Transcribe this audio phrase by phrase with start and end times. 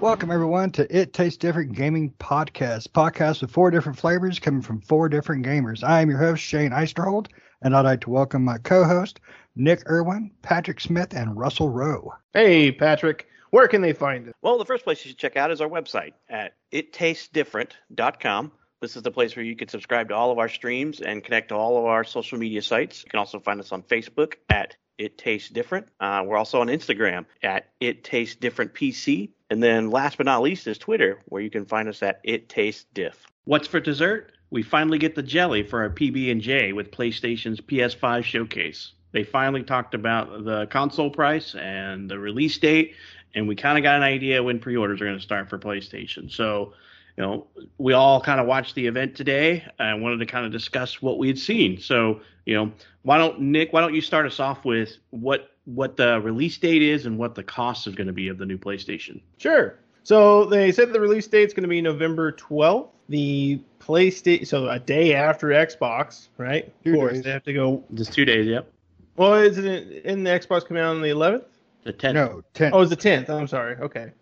[0.00, 2.90] Welcome everyone to It Tastes Different Gaming Podcast.
[2.90, 5.82] Podcast with four different flavors coming from four different gamers.
[5.82, 7.26] I am your host Shane Eisterhold,
[7.62, 9.18] and I'd like to welcome my co-host
[9.56, 12.12] Nick Irwin, Patrick Smith, and Russell Rowe.
[12.32, 14.36] Hey Patrick, where can they find it?
[14.40, 18.52] Well, the first place you should check out is our website at ittastesdifferent.com.
[18.80, 21.48] This is the place where you can subscribe to all of our streams and connect
[21.48, 23.02] to all of our social media sites.
[23.02, 25.88] You can also find us on Facebook at It Tastes Different.
[26.00, 29.30] Uh, we're also on Instagram at It Tastes Different PC.
[29.50, 32.48] And then last but not least is Twitter, where you can find us at It
[32.48, 33.26] Tastes Diff.
[33.44, 34.32] What's for dessert?
[34.50, 38.92] We finally get the jelly for our PB and J with PlayStation's PS5 showcase.
[39.12, 42.94] They finally talked about the console price and the release date,
[43.34, 46.30] and we kind of got an idea when pre-orders are going to start for PlayStation.
[46.30, 46.74] So,
[47.18, 50.52] you know, we all kind of watched the event today and wanted to kind of
[50.52, 51.80] discuss what we had seen.
[51.80, 52.70] So, you know,
[53.02, 53.72] why don't Nick?
[53.72, 57.34] Why don't you start us off with what what the release date is and what
[57.34, 59.20] the cost is going to be of the new PlayStation?
[59.36, 59.74] Sure.
[60.04, 62.90] So they said the release date is going to be November 12th.
[63.08, 66.72] The PlayStation, so a day after Xbox, right?
[66.84, 67.22] Two of course, days.
[67.24, 67.82] they have to go.
[67.94, 68.46] Just two days.
[68.46, 68.70] Yep.
[69.16, 71.44] Well, isn't it in the Xbox coming out on the 11th?
[71.82, 72.14] The 10th.
[72.14, 72.72] No, ten.
[72.72, 73.28] Oh, it's the 10th.
[73.28, 73.76] I'm sorry.
[73.76, 74.12] Okay.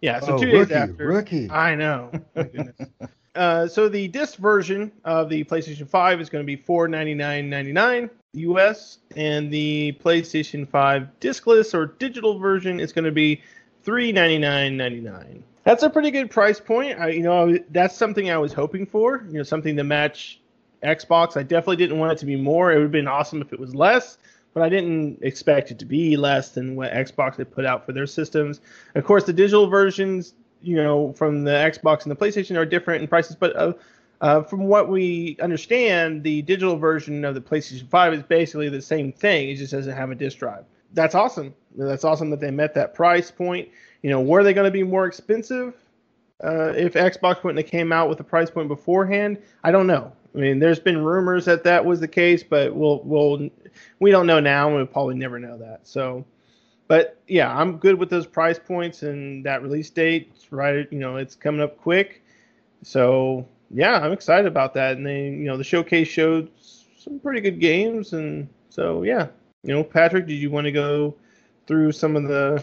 [0.00, 1.06] Yeah, so Oh, two days after.
[1.06, 1.50] rookie.
[1.50, 2.10] I know.
[2.34, 2.76] My goodness.
[3.34, 8.98] uh, so the disc version of the PlayStation 5 is going to be $499.99 US,
[9.16, 13.40] and the PlayStation 5 discless or digital version is going to be
[13.86, 15.42] $399.99.
[15.64, 16.98] That's a pretty good price point.
[17.00, 19.24] I, you know, that's something I was hoping for.
[19.28, 20.40] You know, something to match
[20.82, 21.36] Xbox.
[21.36, 22.70] I definitely didn't want it to be more.
[22.72, 24.18] It would have been awesome if it was less,
[24.56, 27.92] but I didn't expect it to be less than what Xbox had put out for
[27.92, 28.62] their systems.
[28.94, 33.02] Of course, the digital versions, you know, from the Xbox and the PlayStation are different
[33.02, 33.74] in prices, but uh,
[34.22, 38.80] uh, from what we understand, the digital version of the PlayStation 5 is basically the
[38.80, 39.50] same thing.
[39.50, 40.64] It just doesn't have a disk drive.
[40.94, 41.54] That's awesome.
[41.76, 43.68] That's awesome that they met that price point.
[44.00, 45.74] You know, were they going to be more expensive
[46.42, 49.36] uh, if Xbox wouldn't have came out with a price point beforehand?
[49.64, 50.12] I don't know.
[50.34, 53.50] I mean, there's been rumors that that was the case, but we'll we'll
[54.00, 55.80] we don't know now, and we'll probably never know that.
[55.86, 56.24] So,
[56.88, 60.30] but yeah, I'm good with those price points and that release date.
[60.34, 62.22] It's right, you know, it's coming up quick.
[62.82, 64.96] So yeah, I'm excited about that.
[64.96, 66.50] And they, you know, the showcase showed
[66.98, 69.28] some pretty good games, and so yeah,
[69.62, 71.16] you know, Patrick, did you want to go
[71.66, 72.62] through some of the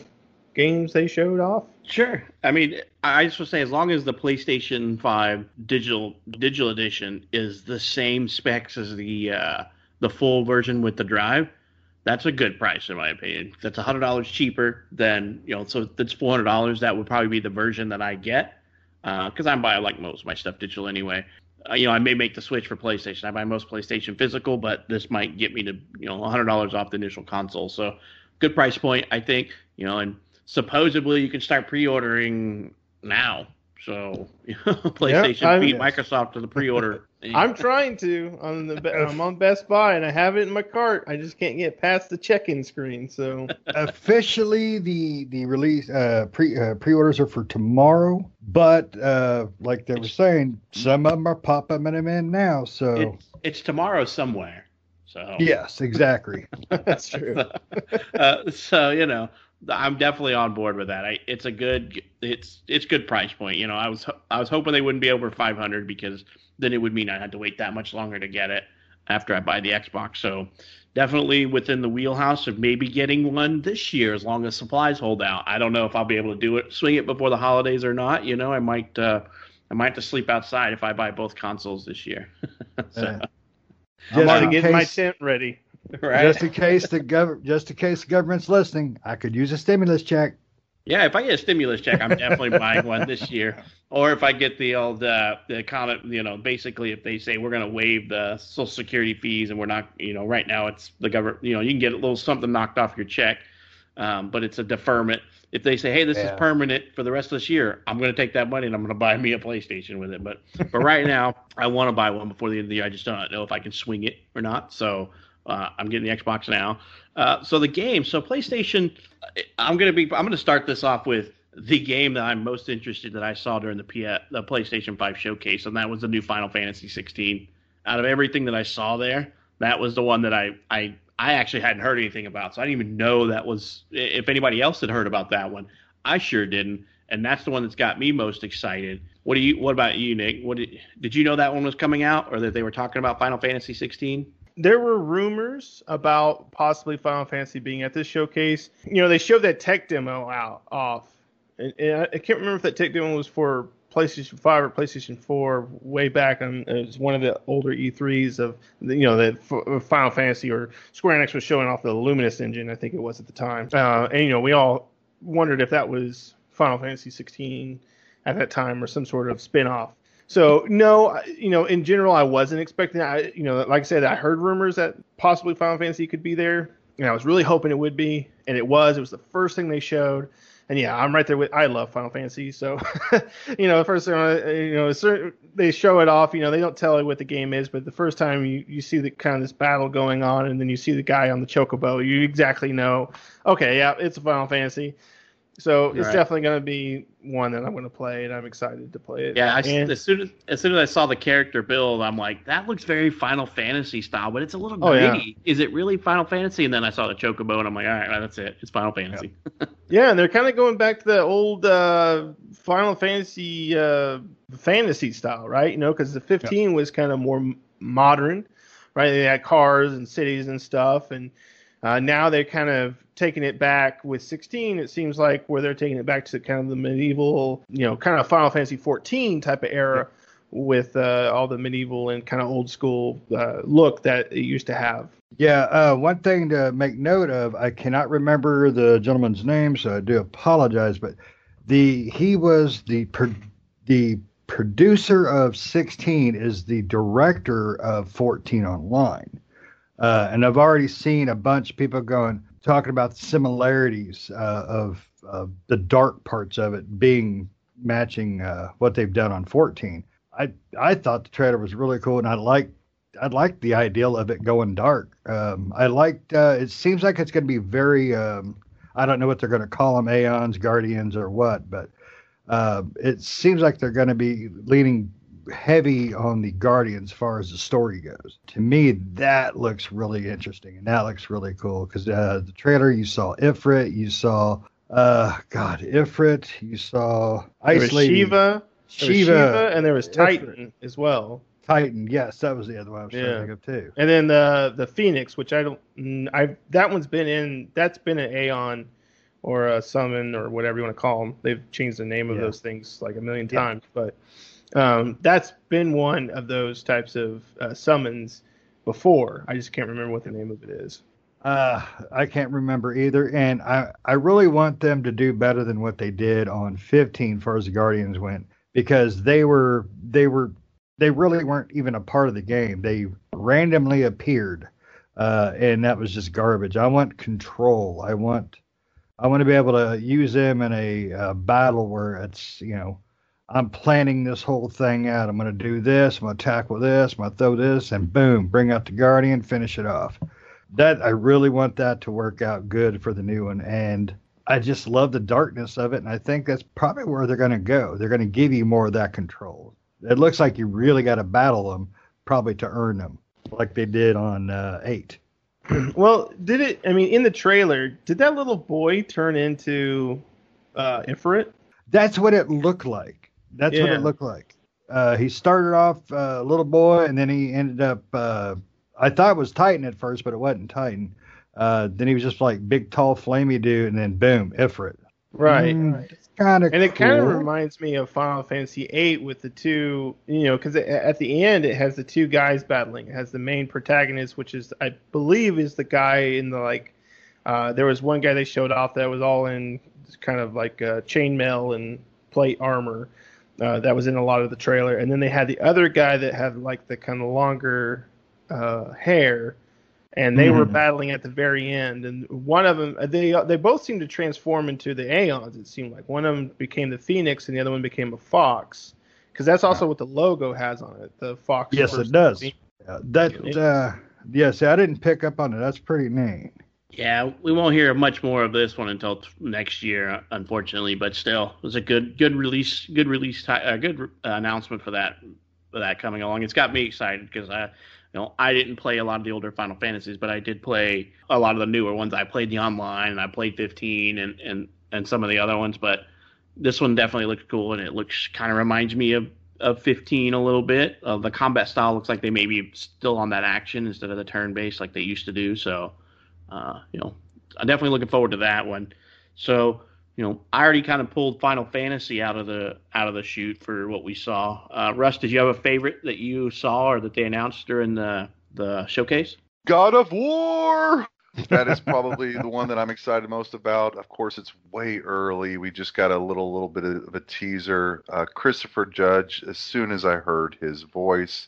[0.54, 1.64] games they showed off?
[1.84, 2.24] Sure.
[2.44, 6.70] I mean, I just want to say, as long as the PlayStation 5 digital digital
[6.70, 9.64] edition is the same specs as the uh,
[10.04, 11.48] the full version with the drive,
[12.04, 13.54] that's a good price in my opinion.
[13.62, 15.64] That's hundred dollars cheaper than you know.
[15.64, 16.82] So that's four hundred dollars.
[16.82, 18.46] That would probably be the version that I get
[19.06, 21.26] Uh, because I'm buying like most of my stuff digital anyway.
[21.70, 23.24] Uh, you know, I may make the switch for PlayStation.
[23.24, 26.74] I buy most PlayStation physical, but this might get me to you know hundred dollars
[26.74, 27.70] off the initial console.
[27.70, 27.96] So
[28.40, 29.52] good price point, I think.
[29.78, 33.48] You know, and supposedly you can start pre-ordering now.
[33.86, 37.08] So PlayStation I'm- beat Microsoft to the pre-order.
[37.34, 40.62] I'm trying to on the I'm on Best Buy and I have it in my
[40.62, 41.06] cart.
[41.08, 43.10] I just can't get past the check-in screen.
[43.10, 49.86] So Officially, the the release uh, pre uh, pre-orders are for tomorrow, but uh, like
[49.86, 52.66] they were saying, some of them are popping them in now.
[52.66, 54.66] So it's, it's tomorrow somewhere.
[55.06, 56.48] So yes, exactly.
[56.70, 57.44] that's true.
[58.16, 59.30] uh, so you know,
[59.70, 61.06] I'm definitely on board with that.
[61.06, 63.58] I, it's a good, it's it's good price point.
[63.58, 66.26] You know, I was I was hoping they wouldn't be over 500 because
[66.64, 68.64] then it would mean I had to wait that much longer to get it
[69.08, 70.18] after I buy the Xbox.
[70.18, 70.48] So
[70.94, 75.22] definitely within the wheelhouse of maybe getting one this year as long as supplies hold
[75.22, 75.44] out.
[75.46, 77.84] I don't know if I'll be able to do it, swing it before the holidays
[77.84, 78.26] or not.
[78.26, 79.22] You know, I might uh,
[79.72, 82.30] I might have to sleep outside if I buy both consoles this year.
[82.92, 83.20] so,
[84.12, 85.60] I'm already in getting my tent ready.
[86.02, 86.22] right.
[86.22, 89.58] Just in case the gov- just in case the government's listening, I could use a
[89.58, 90.36] stimulus check.
[90.86, 93.58] Yeah, if I get a stimulus check, I'm definitely buying one this year.
[93.90, 97.38] Or if I get the old uh, the comment, you know, basically if they say
[97.38, 100.68] we're going to waive the Social Security fees and we're not, you know, right now
[100.68, 103.38] it's the government, you know, you can get a little something knocked off your check,
[103.98, 105.22] um, but it's a deferment.
[105.52, 106.26] If they say, hey, this Yeah.
[106.26, 108.76] is permanent for the rest of this year, I'm going to take that money and
[108.76, 110.24] I'm going to buy me a PlayStation with it.
[110.24, 110.42] But
[110.72, 112.86] but right now, I want to buy one before the end of the year.
[112.86, 114.74] I just don't know if I can swing it or not.
[114.74, 115.12] So
[115.46, 116.80] uh, I'm getting the Xbox now.
[117.16, 118.98] Uh, so the game, so PlayStation,
[119.58, 123.14] I'm gonna be, I'm gonna start this off with the game that I'm most interested
[123.14, 126.22] that I saw during the P- the PlayStation 5 showcase, and that was the new
[126.22, 127.48] Final Fantasy 16.
[127.86, 131.34] Out of everything that I saw there, that was the one that I I I
[131.34, 134.82] actually hadn't heard anything about, so I didn't even know that was if anybody else
[134.82, 135.68] had heard about that one.
[136.06, 139.02] I sure didn't, and that's the one that's got me most excited.
[139.24, 139.60] What do you?
[139.60, 140.42] What about you, Nick?
[140.44, 143.00] What did, did you know that one was coming out, or that they were talking
[143.00, 144.32] about Final Fantasy 16?
[144.56, 148.70] There were rumors about possibly Final Fantasy being at this showcase.
[148.86, 151.08] You know, they showed that tech demo out off.
[151.58, 155.18] And, and I, can't remember if that tech demo was for PlayStation 5 or PlayStation
[155.18, 159.80] 4 way back on it was one of the older E3s of you know the
[159.80, 163.20] Final Fantasy or Square Enix was showing off the Luminous engine I think it was
[163.20, 163.70] at the time.
[163.72, 164.90] Uh, and you know we all
[165.22, 167.80] wondered if that was Final Fantasy 16
[168.26, 169.94] at that time or some sort of spin-off
[170.34, 173.84] so no you know in general I wasn't expecting that I, you know like I
[173.84, 177.44] said I heard rumors that possibly Final Fantasy could be there and I was really
[177.44, 180.30] hoping it would be and it was it was the first thing they showed
[180.70, 181.54] and yeah, I'm right there with.
[181.54, 182.80] I love Final Fantasy, so
[183.60, 186.34] you know, the first time uh, you know, they show it off.
[186.34, 188.64] You know, they don't tell you what the game is, but the first time you
[188.68, 191.30] you see the kind of this battle going on, and then you see the guy
[191.30, 193.12] on the chocobo, you exactly know.
[193.46, 194.96] Okay, yeah, it's a Final Fantasy.
[195.60, 196.14] So it's Right.
[196.14, 199.26] definitely going to be one that I'm going to play, and I'm excited to play
[199.28, 199.38] it.
[199.38, 202.18] Yeah, I, And- as soon as as soon as I saw the character build, I'm
[202.18, 205.12] like, that looks very Final Fantasy style, but it's a little Oh, yeah.
[205.12, 205.38] gritty.
[205.46, 206.66] Is it really Final Fantasy?
[206.66, 208.58] And then I saw the chocobo, and I'm like, all right, that's it.
[208.62, 209.34] It's Final Fantasy.
[209.90, 214.20] Yeah, and they're kind of going back to the old uh, Final Fantasy uh,
[214.58, 215.72] fantasy style, right?
[215.72, 217.46] You know, because the 15 was kind of more
[217.80, 218.48] modern,
[218.96, 219.12] right?
[219.12, 221.30] They had cars and cities and stuff, and
[221.84, 224.80] uh, now they're kind of taking it back with 16.
[224.80, 227.96] It seems like where they're taking it back to kind of the medieval, you know,
[227.96, 230.08] kind of Final Fantasy 14 type of era.
[230.56, 234.68] With uh, all the medieval and kind of old school uh, look that it used
[234.68, 235.10] to have.
[235.38, 239.98] Yeah, uh, one thing to make note of, I cannot remember the gentleman's name, so
[239.98, 241.16] I do apologize, but
[241.66, 243.34] the he was the pro,
[243.86, 249.40] the producer of 16 is the director of 14 online.
[249.98, 255.08] Uh, and I've already seen a bunch of people going talking about similarities uh, of,
[255.68, 257.50] the dark parts of it being
[257.82, 260.04] matching uh, what they've done on 14.
[260.38, 262.74] I I thought the trailer was really cool, and I liked
[263.22, 265.16] I like the ideal of it going dark.
[265.26, 266.34] Um, I liked.
[266.34, 268.16] Uh, it seems like it's going to be very.
[268.16, 268.58] Um,
[268.96, 271.90] I don't know what they're going to call them, Aeons, Guardians, or what, but
[272.50, 275.12] uh, it seems like they're going to be leaning
[275.52, 278.40] heavy on the Guardians as far as the story goes.
[278.48, 282.92] To me, that looks really interesting, and that looks really cool because uh, the trailer
[282.92, 284.60] you saw Ifrit, you saw.
[284.90, 290.14] Uh, God, Ifrit, you saw Ice Lady, Shiva, Shiva, Shiva, and there was Ifrit.
[290.14, 291.42] Titan as well.
[291.66, 292.08] Titan.
[292.12, 293.34] Yes, that was the other one I was trying Yeah.
[293.34, 293.92] to think of too.
[293.98, 295.80] And then the the Phoenix, which I don't,
[296.34, 298.88] I that one's been in, that's been an Aeon
[299.42, 301.36] or a Summon or whatever you want to call them.
[301.42, 302.44] They've changed the name of Yeah.
[302.44, 303.60] those things like a million Yeah.
[303.62, 304.16] times, but
[304.76, 308.44] um, that's been one of those types of uh, summons
[308.86, 309.46] before.
[309.48, 311.04] I just can't remember what the name of it is.
[311.44, 315.82] Uh, I can't remember either, and I I really want them to do better than
[315.82, 320.54] what they did on 15 far as the Guardians went because they were they were
[321.00, 322.82] they really weren't even a part of the game.
[322.82, 324.70] They randomly appeared,
[325.18, 326.78] uh, and that was just garbage.
[326.78, 328.02] I want control.
[328.08, 328.56] I want
[329.20, 332.76] I want to be able to use them in a uh, battle where it's you
[332.76, 333.00] know
[333.54, 335.30] I'm planning this whole thing out.
[335.30, 336.18] I'm going to do this.
[336.18, 337.14] I'm going to tackle this.
[337.14, 340.20] I'm going to throw this, and boom, bring out the Guardian, finish it off
[340.76, 344.14] that I really want that to work out good for the new one, and
[344.48, 347.52] I just love the darkness of it, and I think that's probably where they're going
[347.52, 347.96] to go.
[347.96, 349.76] They're going to give you more of that control.
[350.02, 351.90] It looks like you really got to battle them,
[352.26, 353.20] probably to earn them,
[353.52, 355.20] like they did on uh, eight.
[355.96, 356.82] Well, did it?
[356.86, 360.22] I mean, in the trailer, did that little boy turn into
[360.76, 361.54] uh, Ifrit?
[361.90, 363.32] That's what it looked like.
[363.56, 364.56] That's what it looked like.
[364.90, 368.04] Uh, he started off uh, a little boy, and then he ended up.
[368.14, 368.56] Uh,
[369.00, 371.16] I thought it was Titan at first, but it wasn't Titan.
[371.56, 374.96] Uh, then he was just like big, tall, flamey dude, and then boom, Ifrit.
[375.32, 375.76] Right.
[375.76, 379.42] Mm, It's kind of And it kind of reminds me of Final Fantasy VIII with
[379.42, 383.08] the two, you know, because at the end it has the two guys battling.
[383.08, 386.94] It has the main protagonist, which is, I believe, is the guy in the like.
[387.46, 389.80] Uh, there was one guy they showed off that was all in
[390.22, 392.00] kind of like uh, chainmail and
[392.32, 393.10] plate armor.
[393.62, 395.88] Uh, that was in a lot of the trailer, and then they had the other
[395.88, 398.08] guy that had like the kind of longer
[398.50, 399.56] uh, hair,
[400.14, 400.74] and they were Mhm.
[400.74, 402.04] battling at the very end.
[402.06, 405.56] And one of them, they they both seemed to transform into the Aeons.
[405.56, 408.18] It seemed like one of them became the Phoenix, and the other one became a
[408.18, 408.96] Fox,
[409.32, 411.12] because that's also what the logo has on it.
[411.20, 411.76] The Fox.
[411.78, 412.44] Yes, it does.
[412.44, 413.94] Yeah, that uh,
[414.32, 415.60] yes, I didn't pick up on it.
[415.60, 416.52] That's pretty neat.
[416.96, 420.94] Yeah, we won't hear much more of this one until t- next year, unfortunately.
[420.94, 424.84] But still, it was a good, good release, good release, ti uh, good uh, announcement
[424.84, 425.18] for that,
[425.72, 426.44] for that coming along.
[426.44, 427.70] It's got me excited because I, you
[428.14, 431.12] know, I didn't play a lot of the older Final Fantasies, but I did play
[431.32, 432.14] a lot of the newer ones.
[432.14, 435.58] I played the online, and I played 15, and and and some of the other
[435.58, 435.80] ones.
[435.80, 436.02] But
[436.56, 439.28] this one definitely looks cool, and it looks kind of reminds me of
[439.60, 440.98] of 15 a little bit.
[441.02, 444.18] Uh, the combat style looks like they may be still on that action instead of
[444.18, 445.56] the turn based like they used to do.
[445.56, 445.94] So
[446.54, 447.16] uh, you know,
[447.58, 448.94] I'm definitely looking forward to that one.
[449.36, 449.82] So
[450.16, 453.24] you know, I already kind of pulled Final Fantasy out of the out of the
[453.24, 454.68] shoot for what we saw.
[454.70, 457.96] Uh, Russ, did you have a favorite that you saw or that they announced during
[457.96, 459.38] the the showcase?
[459.66, 461.08] God of War.
[461.50, 463.98] that is probably the one that I'm excited most about.
[463.98, 465.58] Of course, it's way early.
[465.58, 468.04] We just got a little little bit of a teaser.
[468.08, 469.44] Uh, Christopher Judge.
[469.48, 471.48] As soon as I heard his voice,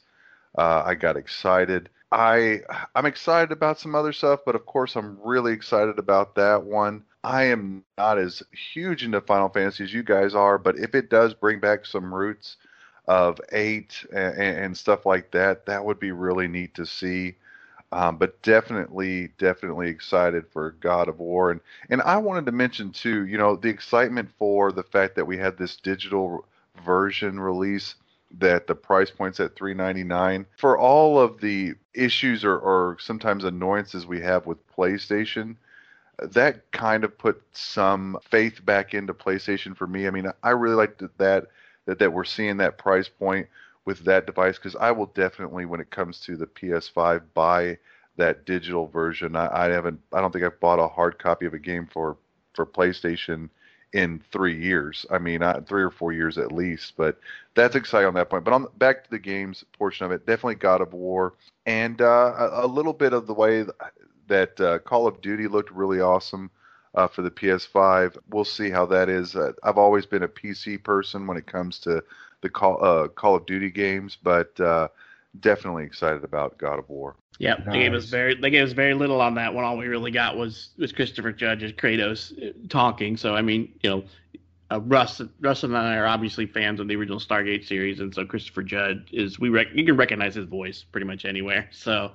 [0.57, 1.89] uh, I got excited.
[2.15, 2.61] I
[2.95, 7.03] I'm excited about some other stuff, but of course, I'm really excited about that one.
[7.25, 8.41] I am not as
[8.73, 12.13] huge into Final Fantasy as you guys are, but if it does bring back some
[12.13, 12.55] roots
[13.07, 17.35] of eight and, and stuff like that, that would be really neat to see.
[17.91, 22.91] Um, but definitely, definitely excited for God of War, and and I wanted to mention
[22.91, 26.45] too, you know, the excitement for the fact that we had this digital
[26.85, 27.95] version release
[28.39, 34.05] that the price point's at 399 for all of the issues or, or sometimes annoyances
[34.05, 35.55] we have with PlayStation
[36.19, 40.07] that kind of put some faith back into PlayStation for me.
[40.07, 41.47] I mean, I really like that
[41.85, 43.47] that that we're seeing that price point
[43.85, 47.77] with that device because I will definitely, when it comes to the PS5, buy
[48.17, 49.35] that digital version.
[49.35, 52.17] I, I haven't, I don't think I've bought a hard copy of a game for
[52.53, 53.49] for PlayStation
[53.95, 55.05] in three years.
[55.09, 56.95] I mean, uh, three or four years at least.
[56.97, 57.17] But
[57.55, 58.43] that's exciting on that point.
[58.43, 61.33] But on back to the games portion of it, definitely God of War
[61.65, 63.63] and uh, a, a, little bit of the way
[64.27, 66.51] that uh, Call of Duty looked really awesome
[66.93, 68.17] uh, for the PS5.
[68.29, 69.33] We'll see how that is.
[69.33, 72.03] Uh, I've always been a PC person when it comes to
[72.41, 74.53] the Call uh, Call of Duty games, but
[75.39, 77.15] definitely excited about God of War.
[77.37, 77.65] Yeah, nice.
[77.65, 79.65] they gave us very they gave us very little on that one.
[79.65, 83.17] All we really got was was Christopher Judge as Kratos uh, talking.
[83.17, 84.03] So I mean, you know,
[84.71, 88.25] uh, Russ, Russ and I are obviously fans of the original Stargate series, and so
[88.25, 91.69] Christopher Judge is we rec- you can recognize his voice pretty much anywhere.
[91.71, 92.11] So,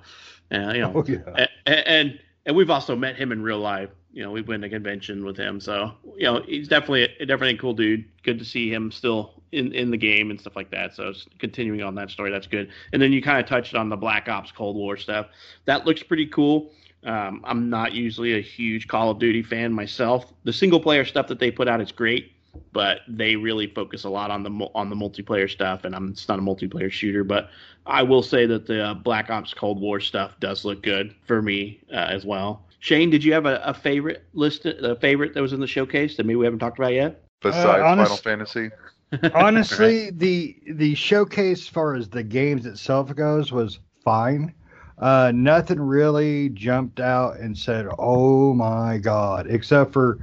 [0.51, 1.47] uh, you know, oh, yeah.
[1.65, 3.89] and, and, and we've also met him in real life.
[4.11, 7.25] You know, we've been to a convention with him, so you know he's definitely a,
[7.25, 8.05] definitely a cool dude.
[8.23, 10.95] Good to see him still in in the game and stuff like that.
[10.95, 12.69] So continuing on that story, that's good.
[12.93, 15.27] And then you kind of touched on the Black Ops Cold War stuff.
[15.65, 16.71] That looks pretty cool.
[17.03, 20.31] Um, I'm not usually a huge Call of Duty fan myself.
[20.43, 22.33] The single player stuff that they put out is great
[22.73, 25.83] but they really focus a lot on the on the multiplayer stuff.
[25.83, 27.49] And I'm it's not a multiplayer shooter, but
[27.85, 31.41] I will say that the uh, Black Ops Cold War stuff does look good for
[31.41, 32.65] me uh, as well.
[32.79, 36.17] Shane, did you have a, a, favorite list, a favorite that was in the showcase
[36.17, 37.21] that maybe we haven't talked about yet?
[37.41, 38.71] Besides uh, honest, Final Fantasy.
[39.33, 44.53] honestly, the the showcase, as far as the games itself goes, was fine.
[44.97, 50.19] Uh, nothing really jumped out and said, "Oh my god!" Except for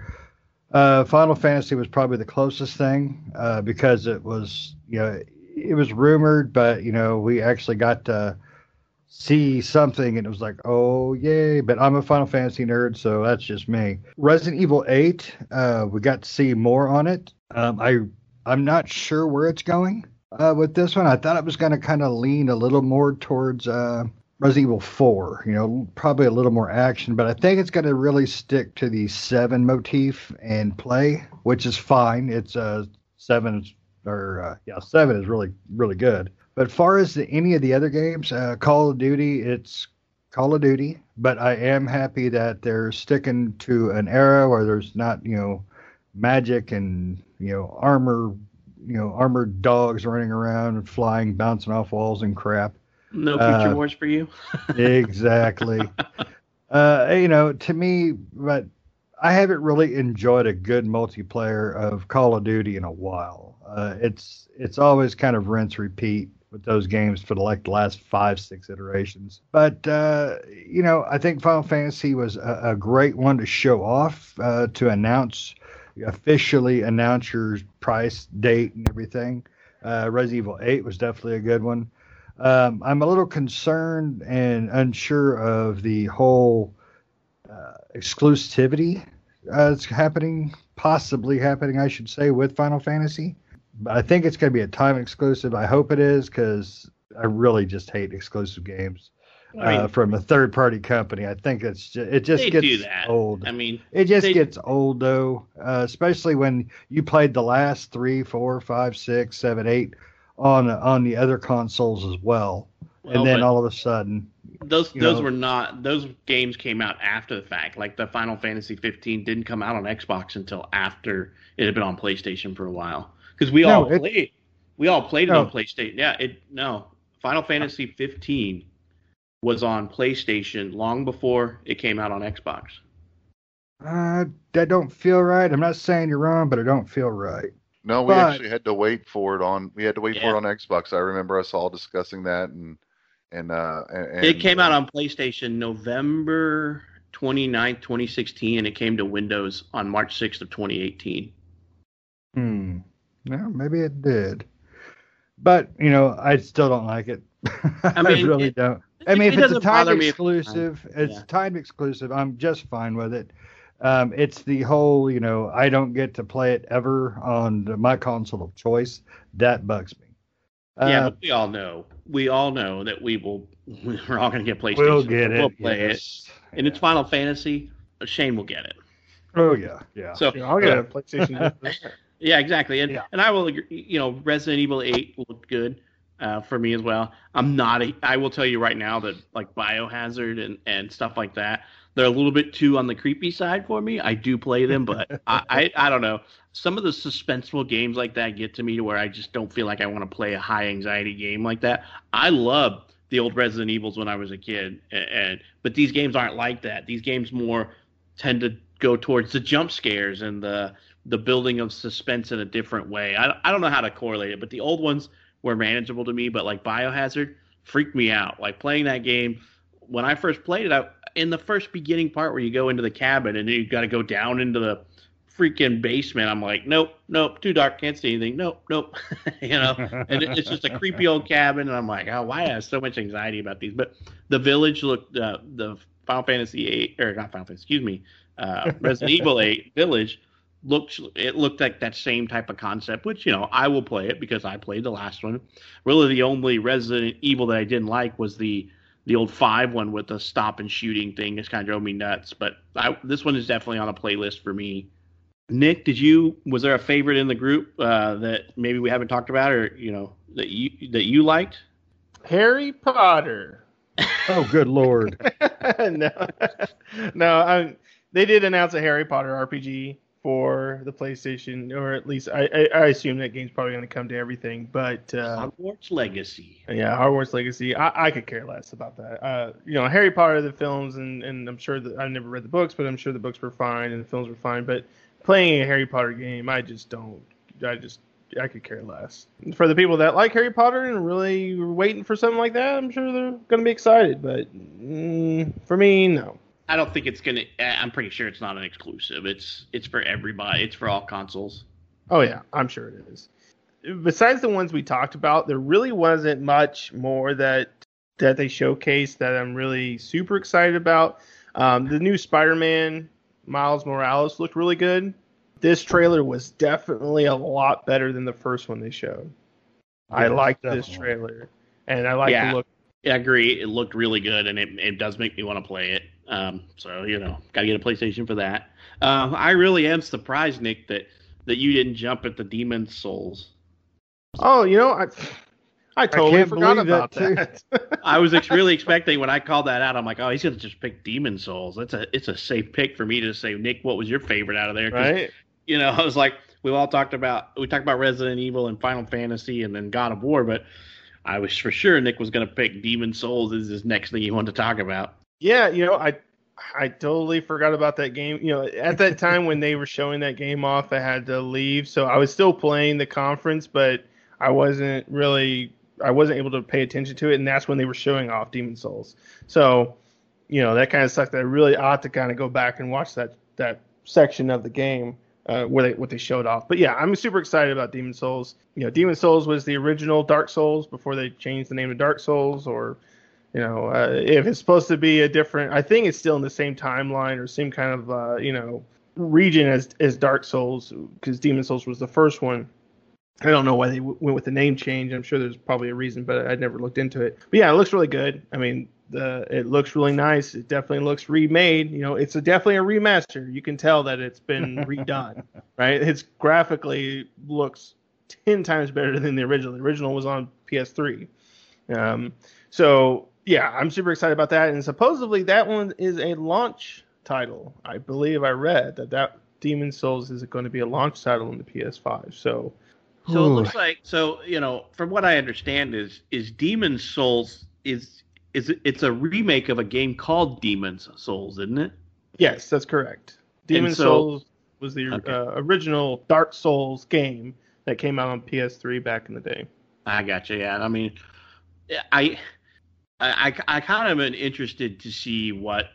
[0.73, 5.21] uh, Final Fantasy was probably the closest thing uh, because it was, you know,
[5.57, 8.37] it was rumored, but you know, we actually got to
[9.09, 11.61] see something, and it was like, oh yay!
[11.61, 13.99] But I'm a Final Fantasy nerd, so that's just me.
[14.17, 17.33] Resident Evil 8, uh, we got to see more on it.
[17.51, 18.01] Um, I
[18.49, 21.07] I'm not sure where it's going uh, with this one.
[21.07, 24.05] I thought it was going to kind of lean a little more towards uh,
[24.41, 27.87] Resident Evil 4, you know, probably a little more action, but I think it's going
[27.87, 32.31] to really stick to the seven motif and play, which is fine.
[32.31, 32.85] It's uh
[33.17, 33.65] seven
[34.07, 36.31] or uh, yeah, seven is really really good.
[36.55, 39.89] But far as the, any of the other games, uh, Call of Duty, it's
[40.31, 44.95] Call of Duty, but I am happy that they're sticking to an era where there's
[44.95, 45.65] not, you know,
[46.19, 48.35] magic and you know armor,
[48.87, 52.75] you know, armored dogs running around and flying, bouncing off walls and crap
[53.13, 54.29] no future uh, wars for you.
[54.77, 55.81] exactly.
[56.71, 58.67] Uh, you know, to me, but
[59.23, 63.57] I haven't really enjoyed a good multiplayer of Call of Duty in a while.
[63.67, 67.71] Uh, it's it's always kind of rinse repeat with those games for the, like the
[67.71, 69.41] last five six iterations.
[69.51, 73.83] But uh, you know, I think Final Fantasy was a, a great one to show
[73.83, 75.55] off uh, to announce
[76.03, 79.45] officially announce your price, date, and everything.
[79.85, 81.91] Uh, Resident Evil 8 was definitely a good one.
[82.39, 86.75] Um, I'm a little concerned and unsure of the whole
[87.51, 89.05] uh, exclusivity
[89.45, 93.35] that's happening, possibly happening, I should say, with Final Fantasy.
[93.81, 95.55] But I think it's going to be a time exclusive.
[95.55, 99.11] I hope it is because I really just hate exclusive games.
[99.55, 101.27] I mean, uh, from a third party company.
[101.27, 103.47] I think it's just, it just gets old.
[103.47, 107.91] I mean, it just they, gets old though, uh, especially when you played the last
[107.91, 109.95] three, four, five, six, seven, eight
[110.39, 112.69] on on the other consoles as well.
[113.03, 114.31] well and then all of a sudden,
[114.63, 117.79] those those know, were not those games came out after the fact.
[117.79, 121.83] Like the Final Fantasy 15 didn't come out on Xbox until after it had been
[121.83, 123.13] on PlayStation for a while.
[123.37, 124.33] Because we no, all it, played,
[124.77, 125.41] we all played it no.
[125.41, 125.97] on PlayStation.
[125.97, 126.89] Yeah, it no
[127.21, 128.65] Final Fantasy 15
[129.43, 132.65] was on PlayStation long before it came out on Xbox.
[133.85, 135.53] Uh, that don't feel right.
[135.53, 137.51] I'm not saying you're wrong, but it don't feel right.
[137.85, 139.71] No, we But- actually had to wait for it on.
[139.75, 140.93] We had to wait for it on Xbox.
[140.93, 142.77] I remember us all discussing that, and
[143.31, 149.05] and uh, and, it came out on PlayStation November 29th, 2016, and it came to
[149.05, 151.33] Windows on March 6th of 2018.
[152.35, 152.79] Hmm.
[153.27, 154.45] No, maybe it did.
[155.39, 157.23] But you know, I still don't like it.
[157.85, 158.83] I, mean, really it- don't.
[159.09, 161.23] I mean, it if it's a time bother me if- exclusive, it's Yeah.
[161.27, 162.13] time exclusive.
[162.13, 163.31] I'm just fine with it.
[163.81, 167.97] Um, it's the whole, you know, I don't get to play it ever on my
[167.97, 169.03] console of choice.
[169.35, 170.07] That bugs me.
[170.81, 171.87] yeah, Uh, but we all know.
[172.11, 173.47] We all know that we will.
[173.85, 174.79] We're all going to get PlayStation.
[174.79, 175.39] we'll get it.
[175.39, 175.89] We'll play it.
[175.91, 176.31] yes.
[176.55, 177.71] And it's Final Fantasy.
[178.05, 178.75] Shane will get it.
[179.37, 180.15] Oh yeah, yeah.
[180.15, 181.39] So You know, I'll get a PlayStation.
[181.63, 181.93] just for that.
[182.19, 182.81] Yeah, exactly.
[182.81, 183.03] And Yeah.
[183.13, 183.65] and I will agree.
[183.69, 185.81] You know, Resident Evil Eight looked good
[186.21, 187.13] uh, for me as well.
[187.35, 187.83] I'm not.
[187.83, 191.63] A, I will tell you right now that like Biohazard and and stuff like that,
[191.95, 194.01] they're a little bit too on the creepy side for me.
[194.01, 196.21] I do play them, but I, I I don't know.
[196.53, 199.53] Some of the suspenseful games like that get to me to where I just don't
[199.53, 201.85] feel like I want to play a high anxiety game like that.
[202.13, 205.93] I love the old Resident Evils when I was a kid, and, and but these
[205.93, 206.87] games aren't like that.
[206.87, 207.71] These games more
[208.17, 210.75] tend to go towards the jump scares and the
[211.07, 213.17] the building of suspense in a different way.
[213.17, 215.09] I, I don't know how to correlate it, but the old ones
[215.43, 216.29] were manageable to me.
[216.29, 218.41] But like Biohazard freaked me out.
[218.41, 219.41] Like playing that game
[219.89, 222.83] when I first played it, I, in the first beginning part where you go into
[222.83, 224.83] the cabin and you got to go down into the
[225.37, 226.29] freaking basement.
[226.29, 228.37] I'm like, nope, nope, too dark, can't see anything.
[228.37, 228.97] Nope, nope.
[229.41, 229.75] you know,
[230.09, 231.69] and it, it's just a creepy old cabin.
[231.69, 233.73] And I'm like, oh, why I have so much anxiety about these?
[233.73, 233.95] But
[234.29, 235.77] the village looked, uh, the
[236.07, 238.03] Final Fantasy eight or not Final Fantasy, excuse me,
[238.39, 240.21] uh, Resident Evil eight village
[240.65, 244.09] looked it looked like that same type of concept, which you know I will play
[244.09, 245.41] it because I played the last one.
[245.85, 248.69] Really, the only Resident Evil that I didn't like was the
[249.07, 251.37] the old five one with the stop and shooting thing.
[251.37, 252.35] This kind of drove me nuts.
[252.35, 254.91] But I, this one is definitely on a playlist for me.
[255.49, 259.09] Nick, did you was there a favorite in the group uh, that maybe we haven't
[259.09, 261.59] talked about, or you know that you that you liked?
[262.25, 263.65] Harry Potter.
[264.31, 265.19] Oh, good lord.
[265.79, 266.11] no,
[267.15, 267.39] no.
[267.41, 267.77] I,
[268.13, 269.97] they did announce a Harry Potter RPG
[270.29, 273.89] for the PlayStation, or at least I, I, I assume that game's probably going to
[273.89, 274.69] come to everything.
[274.71, 276.63] But uh, Hogwarts Legacy.
[276.69, 277.75] yeah, Hogwarts Legacy.
[277.75, 279.25] I, I could care less about that.
[279.25, 282.45] Uh, you know, Harry Potter, the films, and, and I'm sure that I've never read
[282.45, 284.65] the books, but I'm sure the books were fine and the films were fine.
[284.65, 284.85] But
[285.23, 287.23] playing a Harry Potter game, I just don't.
[287.67, 288.01] I just
[288.39, 289.29] I could care less.
[289.55, 292.91] For the people that like Harry Potter and really waiting for something like that, I'm
[292.91, 294.21] sure they're going to be excited.
[294.21, 296.39] But mm, for me, no.
[296.69, 297.43] I don't think it's gonna.
[297.59, 299.25] I'm pretty sure it's not an exclusive.
[299.27, 300.63] It's it's for everybody.
[300.65, 301.65] It's for all consoles.
[302.11, 303.29] Oh yeah, I'm sure it is.
[304.03, 307.71] Besides the ones we talked about, there really wasn't much more that
[308.19, 311.21] that they showcased that I'm really super excited about.
[311.55, 313.09] Um, the new Spider-Man
[313.47, 315.15] Miles Morales looked really good.
[315.61, 319.31] This trailer was definitely a lot better than the first one they showed.
[320.11, 321.49] I Yes, liked this trailer,
[321.87, 322.51] and I like Yeah.
[322.51, 322.67] the look.
[323.07, 323.61] I agree.
[323.61, 326.03] It looked really good, and it, it does make me want to play it.
[326.29, 328.71] Um, so you know, got to get a PlayStation for that.
[329.01, 331.07] Um, I really am surprised, Nick, that
[331.47, 333.51] that you didn't jump at the Demon Souls.
[334.39, 335.07] Oh, you know, I
[335.99, 337.35] I totally can't forgot believe that, about too.
[337.35, 337.99] that.
[338.05, 339.97] I was ex- really expecting when I called that out.
[339.97, 341.75] I'm like, oh, he's gonna just pick Demon Souls.
[341.75, 343.81] That's a it's a safe pick for me to say, Nick.
[343.83, 344.91] What was your favorite out of there?
[344.91, 345.31] right?
[345.67, 348.81] You know, I was like, we all talked about we talked about Resident Evil and
[348.81, 350.65] Final Fantasy and then God of War, but
[351.25, 354.31] I was for sure Nick was gonna pick Demon Souls as his next thing he
[354.31, 355.15] wanted to talk about.
[355.41, 356.19] Yeah, you know, I
[356.77, 358.39] I totally forgot about that game.
[358.43, 361.41] You know, at that time when they were showing that game off, I had to
[361.41, 364.05] leave, so I was still playing the conference, but
[364.41, 365.73] I wasn't really
[366.03, 368.51] I wasn't able to pay attention to it, and that's when they were showing off
[368.51, 369.17] Demon Souls.
[369.47, 369.97] So,
[370.49, 371.35] you know, that kind of sucked.
[371.35, 374.71] I really ought to kind of go back and watch that that section of the
[374.71, 376.69] game uh, where they what they showed off.
[376.69, 378.57] But yeah, I'm super excited about Demon Souls.
[378.75, 381.95] You know, Demon Souls was the original Dark Souls before they changed the name to
[381.95, 382.97] Dark Souls, or
[383.55, 386.43] you know, uh, if it's supposed to be a different, I think it's still in
[386.43, 388.85] the same timeline or same kind of uh, you know
[389.17, 392.69] region as as Dark Souls because Demon Souls was the first one.
[393.41, 395.13] I don't know why they w- went with the name change.
[395.13, 397.39] I'm sure there's probably a reason, but I never looked into it.
[397.51, 398.45] But yeah, it looks really good.
[398.53, 400.55] I mean, the it looks really nice.
[400.55, 401.91] It definitely looks remade.
[401.91, 403.53] You know, it's a, definitely a remaster.
[403.53, 405.43] You can tell that it's been redone,
[405.77, 406.03] right?
[406.03, 407.95] It's graphically looks
[408.45, 409.73] ten times better than the original.
[409.73, 411.29] The original was on PS3.
[411.97, 412.33] Um,
[412.71, 414.69] so yeah, I'm super excited about that.
[414.69, 417.75] And supposedly that one is a launch title.
[417.85, 421.51] I believe I read that that Demon Souls is going to be a launch title
[421.51, 422.35] in the PS5.
[422.35, 422.73] So
[423.27, 427.65] So it looks like so you know from what I understand is is Demon Souls
[427.85, 428.23] is
[428.55, 431.93] is it's a remake of a game called Demon's Souls, isn't it?
[432.39, 433.39] yes, that's correct.
[433.67, 434.45] Demon so- Souls
[434.81, 435.33] was the Okay.
[435.33, 439.67] uh, original Dark Souls game that came out on PS3 back in the day.
[440.07, 440.59] I got you.
[440.59, 441.13] Yeah, I mean,
[442.13, 442.39] I,
[443.21, 445.91] I, I kind of am interested to see what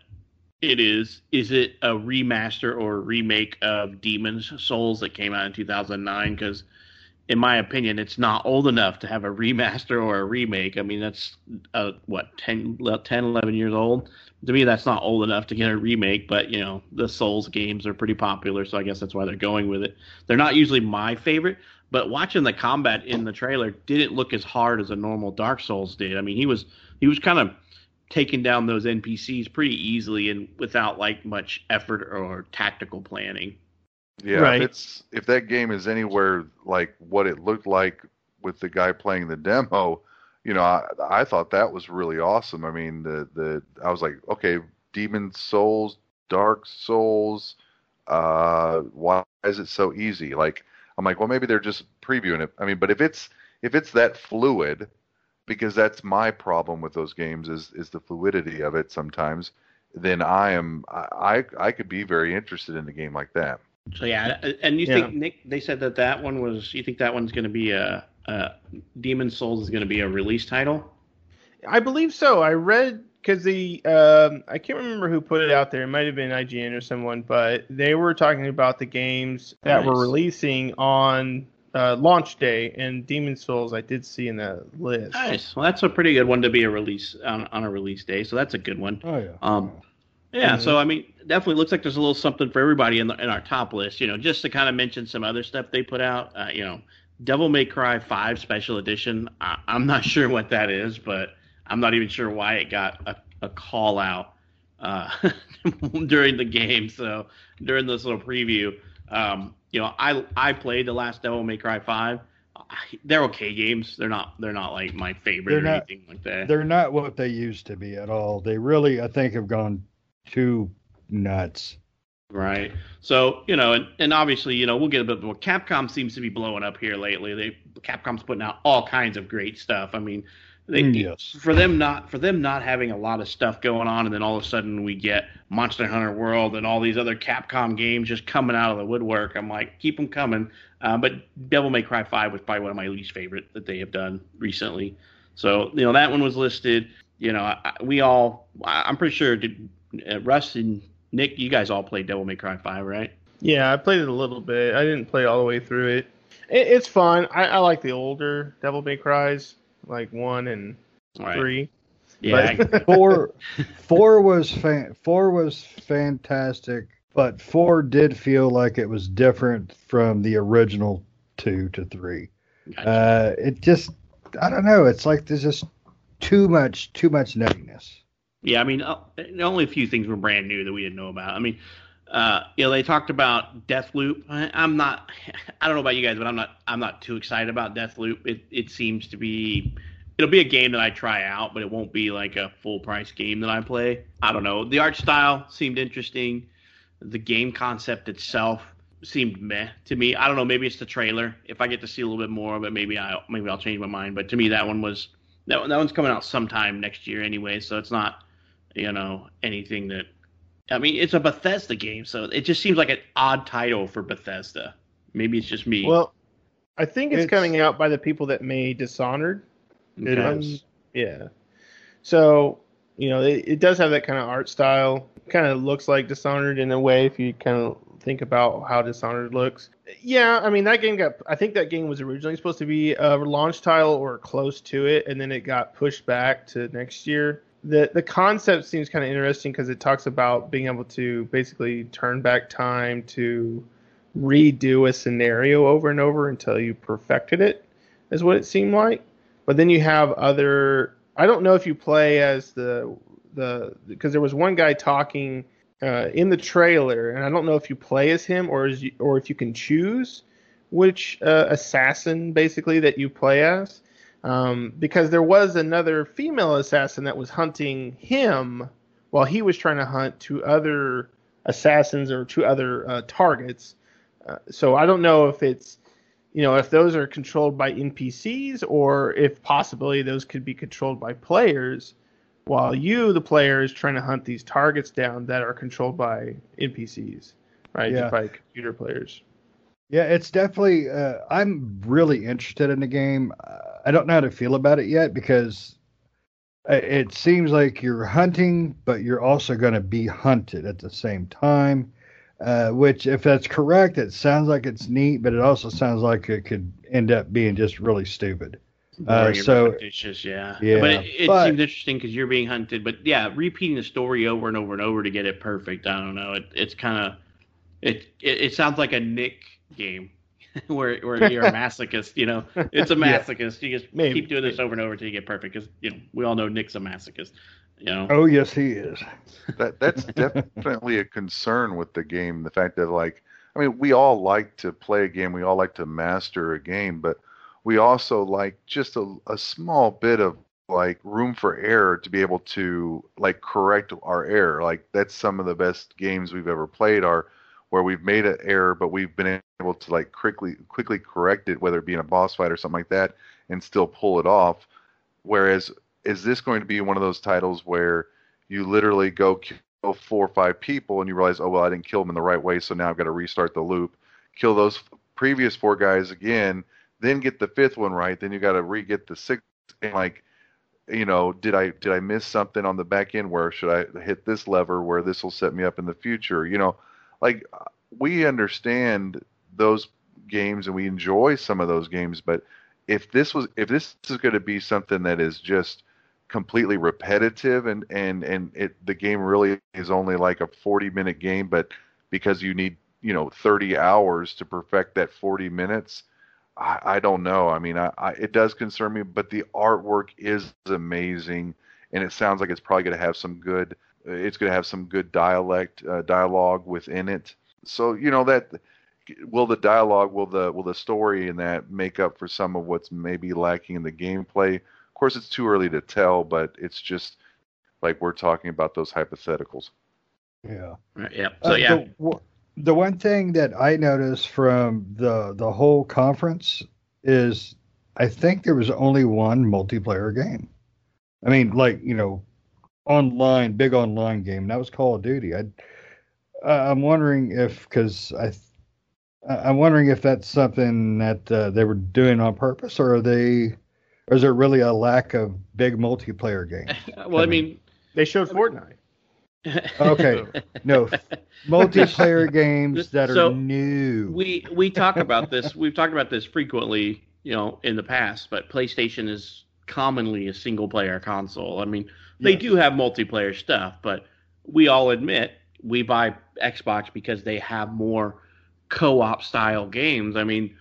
[0.61, 1.21] it is.
[1.31, 6.35] Is it a remaster or a remake of Demon's Souls that came out in 2009?
[6.35, 6.63] Because,
[7.29, 10.77] in my opinion, it's not old enough to have a remaster or a remake.
[10.77, 11.37] I mean, that's
[11.73, 14.09] uh, what 10, 10, 11 years old.
[14.45, 16.27] To me, that's not old enough to get a remake.
[16.27, 19.35] But you know, the Souls games are pretty popular, so I guess that's why they're
[19.37, 19.95] going with it.
[20.27, 21.57] They're not usually my favorite,
[21.93, 25.61] but watching the combat in the trailer didn't look as hard as a normal Dark
[25.61, 26.17] Souls did.
[26.17, 26.65] I mean, he was
[26.99, 27.51] he was kind of
[28.09, 33.55] taking down those NPCs pretty easily and without like much effort or tactical planning.
[34.23, 34.63] Yeah, Right.
[34.63, 38.01] if it's if that game is anywhere like what it looked like
[38.41, 40.01] with the guy playing the demo,
[40.43, 42.65] you know, I, I thought that was really awesome.
[42.65, 44.57] I mean, the the I was like, okay,
[44.93, 47.53] Demon Souls, Dark Souls,
[48.07, 50.33] uh, why is it so easy?
[50.33, 50.65] Like,
[50.97, 52.51] I'm like, well, maybe they're just previewing it.
[52.59, 53.29] I mean, but if it's
[53.61, 54.89] if it's that fluid,
[55.45, 59.51] because that's my problem with those games is is the fluidity of it sometimes.
[59.93, 63.61] Then I am I I I could be very interested in a game like that.
[63.95, 64.93] So yeah, and you Yeah.
[64.93, 65.35] think Nick?
[65.45, 66.73] They said that that one was.
[66.73, 68.51] You think that one's going to be a, a
[69.01, 70.83] Demon Souls is going to be a release title?
[71.67, 72.41] I believe so.
[72.41, 75.83] I read because the um, I can't remember who put it out there.
[75.83, 79.83] It might have been IGN or someone, but they were talking about the games that
[79.85, 85.13] were releasing on uh, launch day, and Demon Souls I did see in the list.
[85.13, 85.55] Nice.
[85.55, 88.23] Well, that's a pretty good one to be a release on, on a release day.
[88.23, 89.01] So that's a good one.
[89.03, 89.29] Oh yeah.
[89.41, 89.71] Um,
[90.33, 90.61] yeah, Mhm.
[90.61, 93.29] so I mean, definitely looks like there's a little something for everybody in the, in
[93.29, 94.01] our top list.
[94.01, 96.31] You know, just to kind of mention some other stuff they put out.
[96.35, 96.81] Uh, you know,
[97.23, 99.29] Devil May Cry Five Special Edition.
[99.39, 101.29] I, I'm not sure what that is, but
[101.67, 104.33] I'm not even sure why it got a, a call out
[104.79, 105.09] uh,
[106.07, 106.89] during the game.
[106.89, 107.27] So
[107.63, 108.73] during this little preview,
[109.09, 112.19] um, you know, I I played the last Devil May Cry Five.
[112.55, 113.95] I- They're okay games.
[113.97, 114.33] They're not.
[114.39, 116.47] They're not like my favorite They're or not- anything like that.
[116.47, 118.39] They're not what they used to be at all.
[118.41, 119.83] They really, I think, have gone
[120.27, 120.69] too
[121.09, 121.77] nuts.
[122.29, 122.71] Right.
[122.99, 125.35] So, you know, and, and obviously, you know, we'll get a bit more.
[125.35, 127.35] Capcom seems to be blowing up here lately.
[127.35, 129.91] They Capcom's putting out all kinds of great stuff.
[129.93, 130.23] I mean,
[130.67, 131.35] they, Mm, yes.
[131.41, 134.23] for them not for them not having a lot of stuff going on, and then
[134.23, 138.07] all of a sudden we get Monster Hunter World and all these other Capcom games
[138.07, 139.35] just coming out of the woodwork.
[139.35, 140.49] I'm like, keep them coming.
[140.81, 141.13] Uh, but
[141.49, 144.21] Devil May Cry Five was probably one of my least favorite that they have done
[144.37, 144.95] recently.
[145.35, 146.87] So, you know, that one was listed.
[147.19, 149.69] You know, I, we all, I- I'm pretty sure, did
[150.09, 153.11] uh, Russ and Nick, you guys all played Devil May Cry Five, right?
[153.39, 154.73] Yeah, I played it a little bit.
[154.75, 156.07] I didn't play all the way through it.
[156.49, 157.27] it it's fun.
[157.31, 159.55] I, I like the older Devil May Cries,
[159.87, 160.75] like one and
[161.19, 161.37] Right.
[161.37, 161.69] three.
[162.21, 162.55] Yeah.
[162.55, 163.31] But- Four,
[163.77, 170.21] four was fan, four was fantastic, but four did feel like it was different from
[170.21, 171.03] the original
[171.37, 172.29] two to three.
[172.75, 172.87] Gotcha.
[172.87, 173.91] Uh, it just,
[174.41, 174.85] I don't know.
[174.85, 175.65] It's like there's just
[176.19, 177.99] too much, too much nuttiness.
[178.41, 178.99] Yeah, I mean, uh,
[179.39, 181.33] only a few things were brand new that we didn't know about.
[181.33, 181.59] I mean,
[182.13, 184.23] uh, you know, they talked about Deathloop.
[184.29, 185.09] I, I'm not,
[185.61, 188.25] I don't know about you guys, but I'm not, I'm not too excited about Deathloop.
[188.25, 189.75] It, it seems to be,
[190.17, 192.79] it'll be a game that I try out, but it won't be like a full
[192.79, 194.05] price game that I play.
[194.21, 194.63] I don't know.
[194.63, 196.47] The art style seemed interesting.
[197.01, 198.61] The game concept itself
[199.03, 200.15] seemed meh to me.
[200.15, 200.45] I don't know.
[200.45, 201.35] Maybe it's the trailer.
[201.45, 203.57] If I get to see a little bit more of it, maybe I, maybe I'll
[203.57, 204.15] change my mind.
[204.15, 205.09] But to me, that one was,
[205.47, 208.23] that, that one's coming out sometime next year anyway, so it's not
[208.75, 210.05] you know, anything that.
[210.71, 214.01] I mean, it's a Bethesda game, so it just seems like an odd title for
[214.01, 214.75] Bethesda.
[215.13, 215.85] Maybe it's just me.
[215.85, 216.13] Well,
[216.77, 219.43] I think it's, It's- coming out by the people that made Dishonored.
[219.97, 220.21] It Okay.
[220.21, 220.63] Um, is.
[220.93, 221.27] Yeah.
[222.01, 222.59] So,
[222.97, 225.07] you know, it, it does have that kind of art style.
[225.29, 228.81] Kind of looks like Dishonored in a way if you kind of think about how
[228.81, 229.69] Dishonored looks.
[230.01, 232.95] Yeah, I mean, that game got, I think that game was originally supposed to be
[232.95, 237.05] a launch title or close to it, and then it got pushed back to next
[237.05, 237.43] year.
[237.63, 241.85] The, the concept seems kind of interesting because it talks about being able to basically
[241.85, 243.63] turn back time to
[244.17, 247.65] redo a scenario over and over until you perfected it,
[248.11, 249.01] is what it seemed like.
[249.45, 250.95] But then you have other.
[251.15, 252.95] I don't know if you play as the
[253.33, 255.45] the because there was one guy talking
[255.81, 258.83] uh, in the trailer, and I don't know if you play as him or as
[258.83, 260.23] you, or if you can choose
[260.73, 263.81] which uh, assassin basically that you play as.
[264.23, 268.69] Um, because there was another female assassin that was hunting him
[269.09, 271.09] while he was trying to hunt two other
[271.45, 273.75] assassins or two other uh, targets.
[274.25, 275.77] Uh, so I don't know if it's
[276.33, 280.99] you know, if those are controlled by NPCs or if possibly those could be controlled
[280.99, 281.93] by players,
[282.45, 286.35] while you, the player, is trying to hunt these targets down that are controlled by
[286.59, 287.33] NPCs.
[287.73, 287.91] right?
[287.91, 288.09] Yeah.
[288.09, 289.21] By computer players.
[289.89, 290.89] Yeah, it's definitely.
[290.89, 293.31] Uh, I'm really interested in the game.
[293.43, 295.75] Uh, I don't know how to feel about it yet because
[296.69, 301.27] it seems like you're hunting, but you're also going to be hunted at the same
[301.27, 301.91] time.
[302.41, 306.29] Uh, which, if that's correct, it sounds like it's neat, but it also sounds like
[306.29, 308.59] it could end up being just really stupid.
[309.07, 310.57] Uh, so- repetitious, yeah.
[310.61, 312.83] Yeah, but it, it but- seems interesting because you're being hunted.
[312.83, 315.87] But yeah, repeating the story over and over and over to get it perfect.
[315.87, 316.33] I don't know.
[316.33, 317.17] It, it's kind of
[317.81, 318.41] it, it.
[318.41, 319.43] It sounds like a Nick
[319.77, 320.11] game
[320.67, 322.15] where where you're a masochist.
[322.15, 323.19] You know, it's a Yeah.
[323.19, 323.61] masochist.
[323.61, 324.13] You just Maybe.
[324.13, 325.53] keep doing this over and over until you get perfect.
[325.53, 327.31] Because you know we all know Nick's a masochist.
[327.79, 328.09] You know.
[328.09, 329.01] Oh yes, he is.
[329.57, 332.43] that that's definitely a concern with the game.
[332.43, 333.23] The fact that like,
[333.55, 336.59] I mean, we all like to play a game, we all like to master a
[336.61, 337.17] game, but
[337.63, 340.37] we also like just a, a small bit of
[340.69, 344.61] like room for error to be able to like correct our error.
[344.63, 347.27] Like that's some of the best games we've ever played are
[347.73, 351.59] where we've made an error, but we've been able to like quickly quickly correct it,
[351.59, 353.15] whether it be in a boss fight or something like that,
[353.49, 354.67] and still pull it off.
[355.23, 355.71] Whereas,
[356.05, 358.09] is this going to be one of those titles where
[358.47, 361.87] you literally go kill four or five people and you realize, oh well, I didn't
[361.87, 363.97] kill them in the right way, so now I've got to restart the loop,
[364.35, 364.79] kill those
[365.15, 366.63] previous four guys again,
[366.99, 369.43] then get the fifth one right, then you got to re-get the sixth,
[369.81, 370.23] and like,
[370.87, 373.31] you know, did I did I miss something on the back end?
[373.31, 376.45] Where should I hit this lever where this will set me up in the future?
[376.45, 376.75] You know,
[377.23, 377.45] like
[377.99, 379.23] we understand
[379.55, 379.89] those
[380.29, 382.43] games and we enjoy some of those games, but
[382.87, 385.83] if this was if this is going to be something that is just
[386.29, 391.01] completely repetitive and and and it the game really is only like a 40 minute
[391.01, 391.53] game but
[392.09, 396.03] because you need you know 30 hours to perfect that 40 minutes
[396.57, 397.49] i, I don't know.
[397.49, 401.55] I mean I, I it does concern me but the artwork is amazing
[401.93, 404.65] and it sounds like it's probably going to have some good it's going to have
[404.65, 407.35] some good dialect uh, dialogue within it
[407.65, 408.51] so you know that
[409.29, 412.65] will the dialogue will the will the story in that make up for some of
[412.65, 414.59] what's maybe lacking in the gameplay
[414.93, 417.17] of course, it's too early to tell, but it's just
[417.81, 419.71] like we're talking about those hypotheticals.
[420.47, 420.75] Yeah.
[421.11, 421.29] Yeah.
[421.43, 421.75] So Uh, yeah.
[421.75, 422.19] The, w-
[422.57, 426.61] the one thing that I noticed from the the whole conference
[427.03, 427.55] is
[427.97, 430.47] I think there was only one multiplayer game.
[431.25, 432.21] I mean, like you know,
[432.85, 434.43] online, big online game.
[434.43, 435.33] and That was Call of Duty.
[435.35, 435.45] I,
[436.43, 438.31] I'm wondering if because I,
[439.29, 443.01] I- I'm wondering if that's something that uh, they were doing on purpose, or are
[443.01, 443.55] they,
[444.07, 446.89] or is there really a lack of big multiplayer games?
[447.07, 447.59] well, I mean,
[447.93, 448.77] They showed Fortnite.
[449.79, 450.27] Okay,
[450.63, 450.93] no,
[451.47, 454.15] multiplayer games that are So, new.
[454.15, 455.55] we we talk about this.
[455.55, 458.29] We've talked about this frequently, you know, in the past.
[458.29, 461.59] But PlayStation is commonly a single player console.
[461.61, 462.41] I mean, they Yes.
[462.41, 464.05] do have multiplayer stuff, but
[464.45, 468.15] we all admit we buy Xbox because they have more
[468.69, 470.15] co-op style games.
[470.15, 470.55] I mean,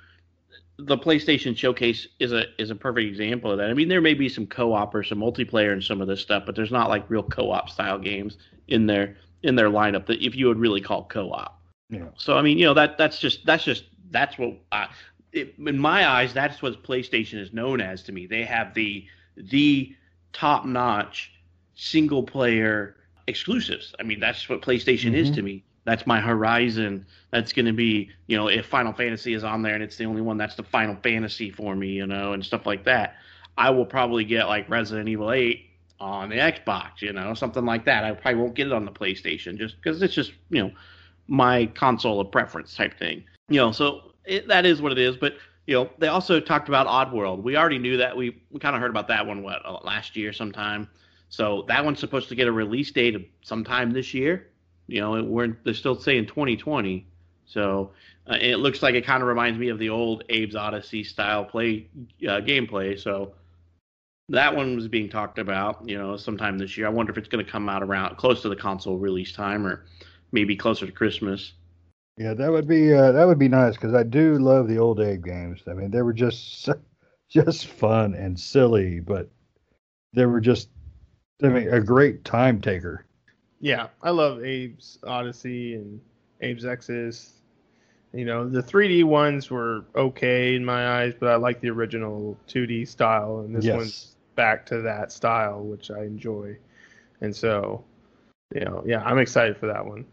[0.79, 3.71] the PlayStation Showcase is a is a perfect example of that.
[3.71, 6.45] I mean, there may be some co-op or some multiplayer in some of this stuff,
[6.47, 8.37] but there's not like real co-op style games
[8.69, 11.61] in their in their lineup that if you would really call co-op.
[11.91, 12.07] Yeah.
[12.17, 14.89] So I mean, you know that that's just that's just that's what I,
[15.33, 18.27] it, in my eyes that's what PlayStation is known as to me.
[18.27, 19.95] They have the the
[20.33, 21.33] top notch
[21.75, 23.95] single player exclusives.
[23.99, 25.35] I mean, that's what PlayStation is Mhm.
[25.37, 25.65] to me.
[25.85, 27.07] That's my Horizon.
[27.31, 30.05] That's going to be, you know, if Final Fantasy is on there and it's the
[30.05, 33.17] only one, that's the Final Fantasy for me, you know, and stuff like that.
[33.57, 35.67] I will probably get like Resident Evil 8
[35.99, 38.05] on the Xbox, you know, something like that.
[38.05, 40.73] I probably won't get it on the PlayStation just because it's just, you know,
[41.29, 43.25] my console of preference type thing.
[43.49, 45.17] You know, so it, that is what it is.
[45.17, 45.35] But
[45.67, 47.43] you know, they also talked about Oddworld.
[47.43, 48.17] We already knew that.
[48.17, 50.89] We we kind of heard about that one what uh, last year sometime.
[51.29, 54.49] So that one's supposed to get a release date of sometime this year.
[54.87, 57.07] You know, we're they're still saying 2020.
[57.47, 57.93] So
[58.31, 61.45] uh, it looks like it kind of reminds me of the old Abe's Oddysee style
[61.45, 61.89] play
[62.23, 62.99] uh, gameplay.
[62.99, 63.35] So
[64.29, 65.89] that one was being talked about.
[65.89, 66.87] You know, sometime this year.
[66.87, 69.67] I wonder if it's going to come out around close to the console release time
[69.67, 69.85] or
[70.33, 71.53] maybe closer to Christmas.
[72.17, 75.01] Yeah, that would be uh, that would be nice because I do love the old
[75.01, 75.63] Abe games.
[75.67, 76.69] I mean, they were just
[77.29, 79.31] just fun and silly, but
[80.15, 80.71] they were just
[81.43, 83.07] I mean a great time taker.
[83.61, 86.01] Yeah, I love Abe's Oddysee and
[86.43, 87.35] Abe's Exodus.
[88.13, 92.37] You know, the 3D ones were okay in my eyes, but I like the original
[92.47, 93.73] 2D style, and this Yes.
[93.73, 96.57] one's back to that style, which I enjoy.
[97.23, 97.85] And so,
[98.55, 100.07] you know, yeah, I'm excited for that one.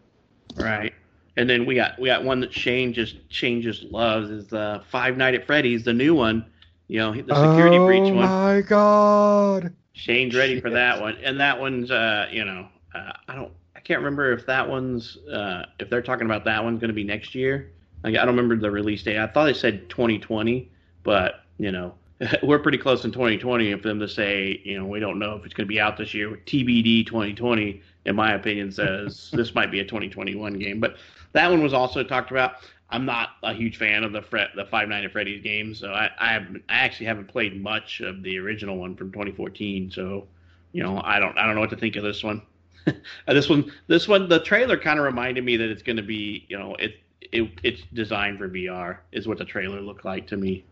[0.56, 0.94] Right.
[1.40, 4.84] And then we got we got one that Shane just Shane just loves is the
[4.92, 6.46] Five Night at Freddy's, the new one.
[6.90, 8.26] You know, the security oh breach one.
[8.26, 9.74] Oh my god!
[9.94, 13.54] Shane's ready for that one, and that one's uh, you know, uh, I don't.
[13.74, 16.94] I can't remember if that one's uh, if they're talking about that one's going to
[16.94, 17.72] be next year.
[18.04, 19.18] Like, I don't remember the release date.
[19.18, 20.70] I thought they said 2020,
[21.04, 21.94] but you know
[22.44, 25.46] we're pretty close in 2020 for them to say you know we don't know if
[25.46, 26.38] it's going to be out this year.
[26.46, 30.82] TBD 2020, in my opinion, says this might be a 2021 game.
[30.82, 30.98] But
[31.34, 32.56] that one was also talked about.
[32.92, 35.92] I'm not a huge fan of the Fre- the Five Nights at Freddy's games, so
[35.92, 39.92] I I, have, I actually haven't played much of the original one from 2014.
[39.92, 40.28] So
[40.72, 42.42] you know I don't I don't know what to think of this one.
[43.28, 46.46] this one this one the trailer kind of reminded me that it's going to be
[46.50, 46.96] you know it,
[47.32, 50.66] it it's designed for VR is what the trailer looked like to me.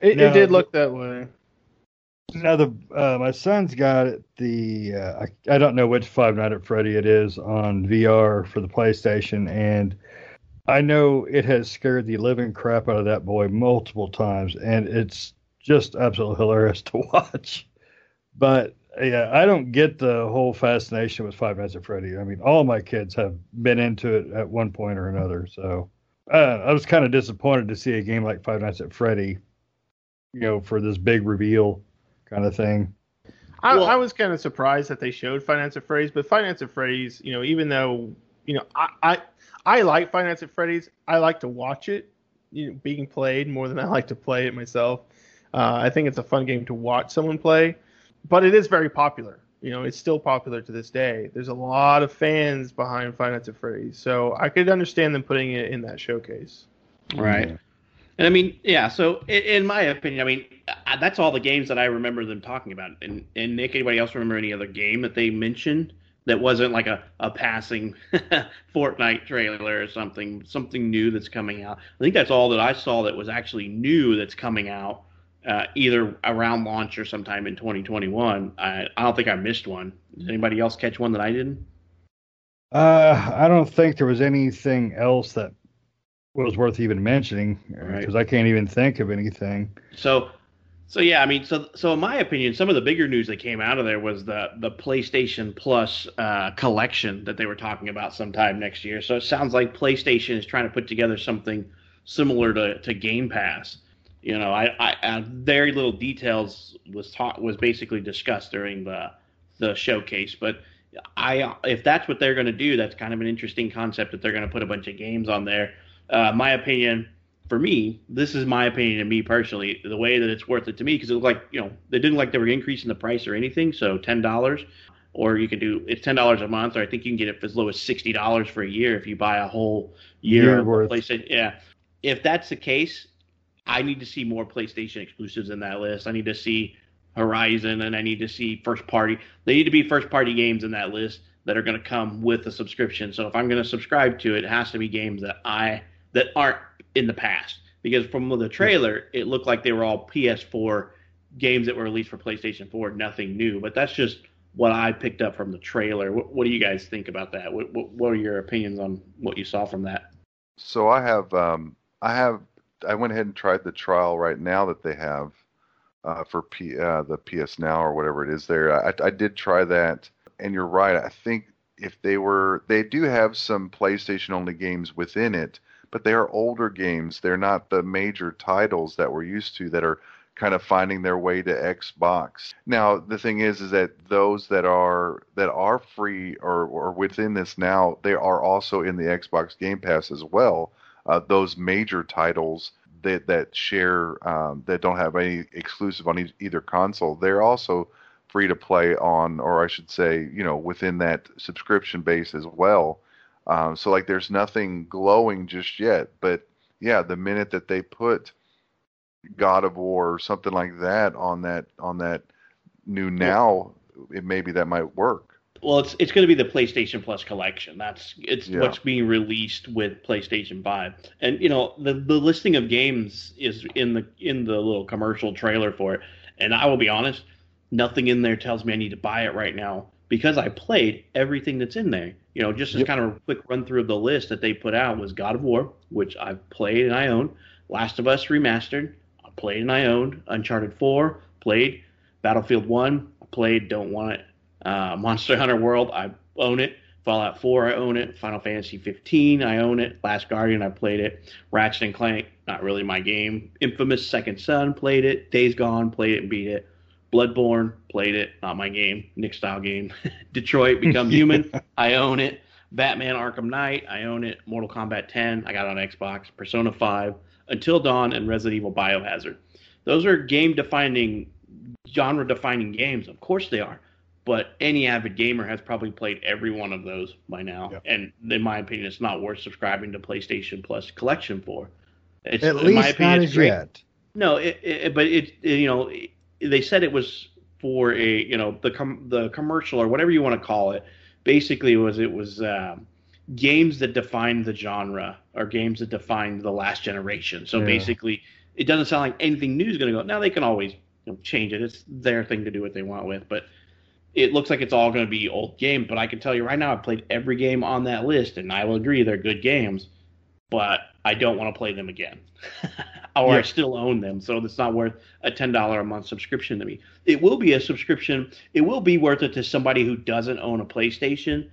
[0.00, 1.26] It, No, it did look that way.
[2.34, 6.56] Now the uh, my son's got the uh, I, I don't know which Five Nights
[6.56, 9.96] at Freddy it is on VR for the PlayStation, and
[10.66, 14.86] I know it has scared the living crap out of that boy multiple times, and
[14.88, 17.66] it's just absolutely hilarious to watch.
[18.36, 22.18] But yeah, I don't get the whole fascination with Five Nights at Freddy.
[22.18, 25.88] I mean, all my kids have been into it at one point or another, so
[26.30, 29.38] uh, I was kind of disappointed to see a game like Five Nights at Freddy,
[30.34, 31.82] you know, for this big reveal
[32.30, 32.94] kind of thing.
[33.62, 36.26] I, Well- I was kind of surprised that they showed Five Nights at Freddy's, but
[36.26, 38.10] Five Nights at Freddy's, you know, even though
[38.46, 39.18] you know I I,
[39.66, 42.10] I like Five Nights at Freddy's, I like to watch it,
[42.52, 45.00] you know, being played more than I like to play it myself.
[45.54, 47.74] Uh, I think it's a fun game to watch someone play,
[48.28, 49.40] but it is very popular.
[49.60, 51.30] You know, it's still popular to this day.
[51.34, 55.22] There's a lot of fans behind Five Nights at Freddy's, so I could understand them
[55.24, 56.66] putting it in that showcase.
[57.16, 57.56] Right.
[58.18, 58.88] And I mean, yeah.
[58.88, 60.44] So in, in my opinion, I mean,
[61.00, 62.90] that's all the games that I remember them talking about.
[63.00, 65.92] And, and Nick, anybody else remember any other game that they mentioned
[66.26, 67.94] that wasn't like a, a passing
[68.74, 71.78] Fortnite trailer or something, something new that's coming out?
[71.78, 75.02] I think that's all that I saw that was actually new that's coming out,
[75.46, 78.52] uh, either around launch or sometime in 2021.
[78.58, 79.92] I, I don't think I missed one.
[80.18, 81.64] Did anybody else catch one that I didn't?
[82.72, 85.52] Uh, I don't think there was anything else that
[86.44, 88.00] was worth even mentioning Right.
[88.00, 89.70] because I can't even think of anything.
[89.94, 90.30] So,
[90.86, 93.36] so yeah, I mean, so so in my opinion, some of the bigger news that
[93.38, 97.88] came out of there was the the PlayStation Plus uh, collection that they were talking
[97.88, 99.02] about sometime next year.
[99.02, 101.64] So it sounds like PlayStation is trying to put together something
[102.04, 103.78] similar to, to Game Pass.
[104.22, 109.12] You know, I, I, I very little details was taught was basically discussed during the
[109.58, 110.62] the showcase, but
[111.16, 114.22] I if that's what they're going to do, that's kind of an interesting concept that
[114.22, 115.74] they're going to put a bunch of games on there.
[116.10, 117.08] Uh, my opinion,
[117.48, 120.76] for me, this is my opinion and me personally, the way that it's worth it
[120.78, 122.94] to me because it looked like you know they didn't like they were increasing the
[122.94, 123.72] price or anything.
[123.72, 124.64] So ten dollars,
[125.12, 127.28] or you can do it's ten dollars a month, or I think you can get
[127.28, 129.94] it for as low as sixty dollars for a year if you buy a whole
[130.20, 130.90] year Year of worth.
[130.90, 131.26] PlayStation.
[131.28, 131.54] Yeah,
[132.02, 133.08] if that's the case,
[133.66, 136.06] I need to see more PlayStation exclusives in that list.
[136.06, 136.76] I need to see
[137.16, 139.18] Horizon and I need to see first party.
[139.44, 142.22] They need to be first party games in that list that are going to come
[142.22, 143.12] with a subscription.
[143.12, 145.82] So if I'm going to subscribe to it, it has to be games that I
[146.12, 146.58] that aren't
[146.94, 147.58] in the past.
[147.82, 150.90] Because from the trailer, it looked like they were all PS4
[151.38, 153.60] games that were released for PlayStation 4, nothing new.
[153.60, 154.18] But that's just
[154.54, 156.10] what I picked up from the trailer.
[156.10, 157.52] What, what do you guys think about that?
[157.52, 160.10] What, what, what are your opinions on what you saw from that?
[160.56, 162.40] So I have um I have
[162.86, 165.32] I went ahead and tried the trial right now that they have
[166.04, 168.84] uh, for P, uh, the PS Now or whatever it is there.
[168.84, 170.96] I, I did try that, and you're right.
[170.96, 176.04] I think if they were, they do have some PlayStation only games within it, but
[176.04, 177.20] they are older games.
[177.20, 180.00] They're not the major titles that we're used to that are
[180.34, 182.54] kind of finding their way to Xbox.
[182.66, 187.34] Now the thing is, is that those that are that are free or, or within
[187.34, 190.72] this now, they are also in the Xbox Game Pass as well.
[191.06, 192.72] Uh, those major titles
[193.02, 197.88] that that share um, that don't have any exclusive on e- either console, they're also
[198.28, 202.46] free to play on, or I should say, you know, within that subscription base as
[202.46, 203.00] well.
[203.48, 206.46] Um, so like, there's nothing glowing just yet, but
[206.80, 208.32] yeah, the minute that they put
[209.36, 212.22] God of War or something like that on that on that
[212.86, 213.72] new now,
[214.12, 215.40] it maybe that might work.
[215.62, 217.78] Well, it's it's going to be the PlayStation Plus collection.
[217.78, 218.60] That's it's Yeah.
[218.60, 223.66] what's being released with PlayStation Five, and you know the the listing of games is
[223.74, 226.00] in the in the little commercial trailer for it.
[226.38, 227.24] And I will be honest,
[227.72, 231.04] nothing in there tells me I need to buy it right now because I played
[231.14, 232.14] everything that's in there.
[232.34, 232.86] You know, just as Yep.
[232.86, 235.34] kind of a quick run through of the list that they put out was God
[235.34, 237.30] of War, which I've played and I own,
[237.68, 238.92] Last of Us remastered,
[239.24, 241.82] I played and I owned, Uncharted Four, played,
[242.22, 244.24] Battlefield One, I played, don't want it.
[244.64, 246.76] Uh, Monster Hunter World, I own it.
[247.04, 248.18] Fallout 4, I own it.
[248.18, 249.98] Final Fantasy 15, I own it.
[250.04, 251.32] Last Guardian, I played it.
[251.50, 253.50] Ratchet and Clank, not really my game.
[253.60, 255.30] Infamous Second Son, played it.
[255.30, 256.68] Days Gone, played it and beat it.
[257.12, 259.08] Bloodborne, played it, not my game.
[259.16, 259.92] Nick style game.
[260.32, 262.42] Detroit, Become Human, I own it.
[262.72, 264.38] Batman Arkham Knight, I own it.
[264.46, 266.26] Mortal Kombat 10, I got on Xbox.
[266.36, 267.14] Persona 5,
[267.48, 269.36] Until Dawn, and Resident Evil Biohazard.
[269.84, 271.30] Those are game defining,
[271.88, 273.08] genre defining games.
[273.08, 273.80] Of course they are.
[274.26, 277.70] But any avid gamer has probably played every one of those by now.
[277.72, 277.82] Yep.
[277.86, 281.70] And in my opinion, it's not worth subscribing to PlayStation Plus Collection for.
[282.26, 283.46] It's, At in least my opinion, not it's as great.
[283.46, 283.82] yet.
[284.14, 285.90] No, it, it, but it, it- you know,
[286.40, 287.28] they said it was
[287.60, 290.84] for a, you know, the com- the commercial or whatever you want to call it.
[291.24, 292.86] Basically, was it was um,
[293.34, 297.46] games that defined the genre or games that defined the last generation.
[297.46, 297.66] So Yeah.
[297.66, 298.22] basically,
[298.54, 300.02] it doesn't sound like anything new is going to go.
[300.02, 300.72] Now they can always
[301.04, 301.62] you know, change it.
[301.62, 303.44] It's their thing to do what they want with, but.
[304.14, 306.42] It looks like it's all going to be old games, but I can tell you
[306.42, 309.42] right now, I've played every game on that list, and I will agree they're good
[309.42, 309.86] games
[310.50, 312.20] but I don't want to play them again.
[313.16, 314.92] or I still own them, so it's not worth
[315.22, 316.80] a ten dollar a month subscription to me.
[317.06, 318.30] It will be a subscription.
[318.52, 321.48] It will be worth it to somebody who doesn't own a PlayStation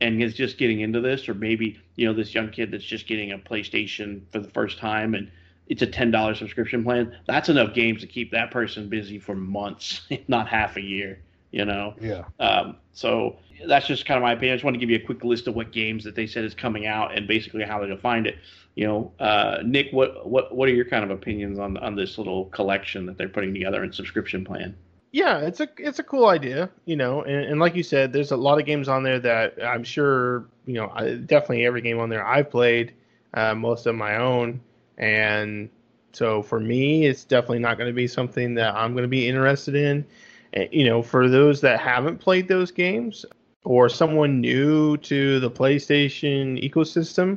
[0.00, 3.08] and is just getting into this, or maybe you know this young kid that's just
[3.08, 5.28] getting a PlayStation for the first time and
[5.66, 7.16] it's a ten dollar subscription plan.
[7.26, 11.20] That's enough games to keep that person busy for months, if not half a year.
[11.50, 11.94] You know.
[12.00, 12.26] Yeah.
[12.38, 14.52] Um, so that's just kind of my opinion.
[14.52, 16.44] I just want to give you a quick list of what games that they said
[16.44, 18.36] is coming out and basically how they defined it.
[18.80, 22.16] You know, uh, Nick, what what what are your kind of opinions on on this
[22.16, 24.74] little collection that they're putting together in subscription plan?
[25.12, 28.30] Yeah, it's a it's a cool idea, you know, and, and like you said, there's
[28.30, 31.98] a lot of games on there that I'm sure, you know, I, definitely every game
[31.98, 32.94] on there I've played,
[33.34, 34.62] uh, most of my own,
[34.96, 35.68] and
[36.14, 39.28] so for me, it's definitely not going to be something that I'm going to be
[39.28, 40.06] interested in.
[40.54, 43.26] And, you know, for those that haven't played those games
[43.62, 47.36] or someone new to the PlayStation ecosystem,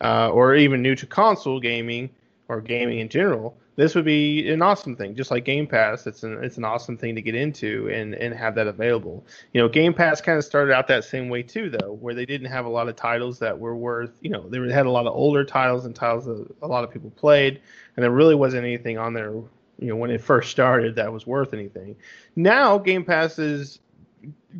[0.00, 2.10] uh, or even new to console gaming
[2.48, 5.14] or gaming in general, this would be an awesome thing.
[5.14, 8.34] Just like Game Pass, it's an it's an awesome thing to get into and and
[8.34, 9.24] have that available.
[9.54, 12.26] You know, Game Pass kind of started out that same way too, though, where they
[12.26, 14.18] didn't have a lot of titles that were worth.
[14.20, 16.90] You know, they had a lot of older titles and titles that a lot of
[16.90, 17.62] people played,
[17.96, 19.30] and there really wasn't anything on there.
[19.30, 21.96] You know, when it first started, that was worth anything.
[22.36, 23.80] Now Game Pass is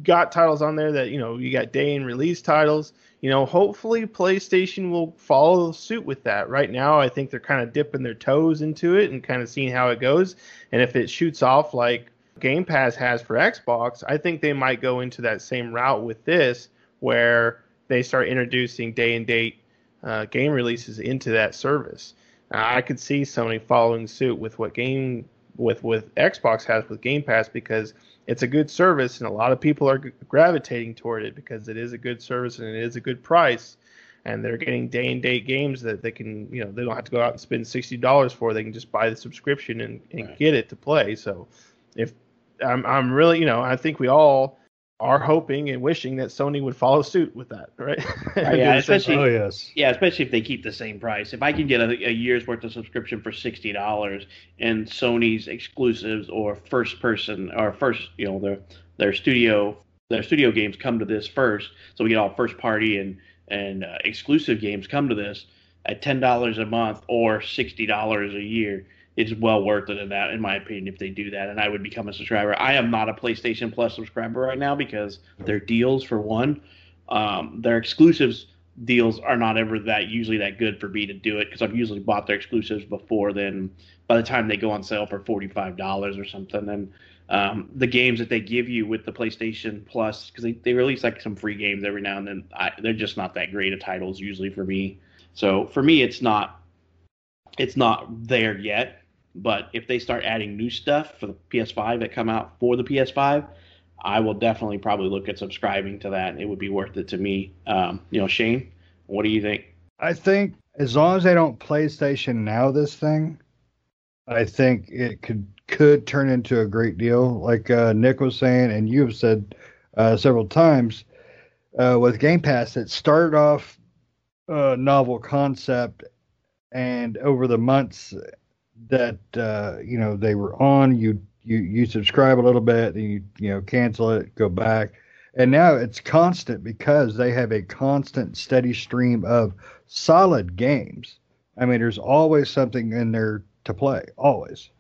[0.03, 3.45] got titles on there that you know you got day and release titles you know
[3.45, 6.49] hopefully playstation will follow suit with that.
[6.49, 9.49] Right now i think they're kind of dipping their toes into it and kind of
[9.49, 10.37] seeing how it goes.
[10.73, 12.11] And if it shoots off like
[12.41, 16.25] game pass has for xbox i think they might go into that same route with
[16.25, 16.68] this
[17.01, 19.59] where they start introducing day and date
[20.03, 22.14] uh, game releases into that service.
[22.53, 27.01] Uh, i could see sony following suit with what game with with xbox has with
[27.01, 27.93] game pass because
[28.31, 31.68] it's a good service and a lot of people are g- gravitating toward it because
[31.68, 33.76] it is a good service and it is a good price
[34.24, 37.03] and they're getting day and date games that they can you know they don't have
[37.05, 40.28] to go out and spend $60 for they can just buy the subscription and, and
[40.28, 40.39] Right.
[40.39, 41.49] get it to play so
[41.97, 42.12] if
[42.64, 44.60] I'm, I'm really you know i think we all
[45.01, 47.99] are hoping and wishing that sony would follow suit with that right
[48.37, 49.71] yeah, Do the same especially- Oh yes.
[49.75, 51.33] Yeah, especially if they keep the same price.
[51.33, 54.27] If I can get a, a year's worth of subscription for sixty dollars
[54.59, 58.59] and Sony's exclusives or first person or first, you know, their
[58.99, 59.77] their studio
[60.11, 63.17] their studio games come to this first, so we get all first party and
[63.49, 65.47] and uh, exclusive games come to this
[65.87, 68.87] at ten dollars a month or sixty dollars a year.
[69.21, 71.68] It's well worth it in that, in my opinion, if they do that, and I
[71.68, 72.59] would become a subscriber.
[72.59, 76.62] I am not a PlayStation Plus subscriber right now because their deals, for one,
[77.09, 78.47] um, their exclusives
[78.85, 81.77] deals are not ever that usually that good for me to do it because I've
[81.77, 83.71] usually bought their exclusives before then.
[84.07, 86.93] By the time they go on sale for forty five dollars or something, and
[87.29, 91.05] um, the games that they give you with the PlayStation Plus because they, they release
[91.05, 92.45] like some free games every now and then.
[92.55, 94.99] I, they're just not that great of titles usually for me.
[95.35, 96.61] So for me, it's not
[97.59, 99.00] it's not there yet.
[99.35, 102.85] But if they start adding new stuff for the PS5 that come out for the
[102.85, 103.47] PS5,
[104.03, 106.39] I will definitely probably look at subscribing to that.
[106.41, 107.53] It would be worth it to me.
[107.66, 108.72] Um, you know, Shane,
[109.07, 109.66] what do you think?
[109.99, 113.39] I think as long as they don't PlayStation Now this thing,
[114.26, 117.41] I think it could could turn into a great deal.
[117.41, 119.55] Like uh, Nick was saying, and you have said
[119.97, 121.05] uh, several times
[121.78, 123.78] uh, with Game Pass, it started off
[124.49, 126.05] a novel concept,
[126.72, 128.14] and over the months
[128.89, 133.03] that uh, you know they were on, you you you subscribe a little bit, then
[133.03, 134.93] you you know cancel it, go back,
[135.35, 139.55] and now it's constant because they have a constant, steady stream of
[139.87, 141.18] solid games.
[141.59, 144.70] I mean, there's always something in there to play, always.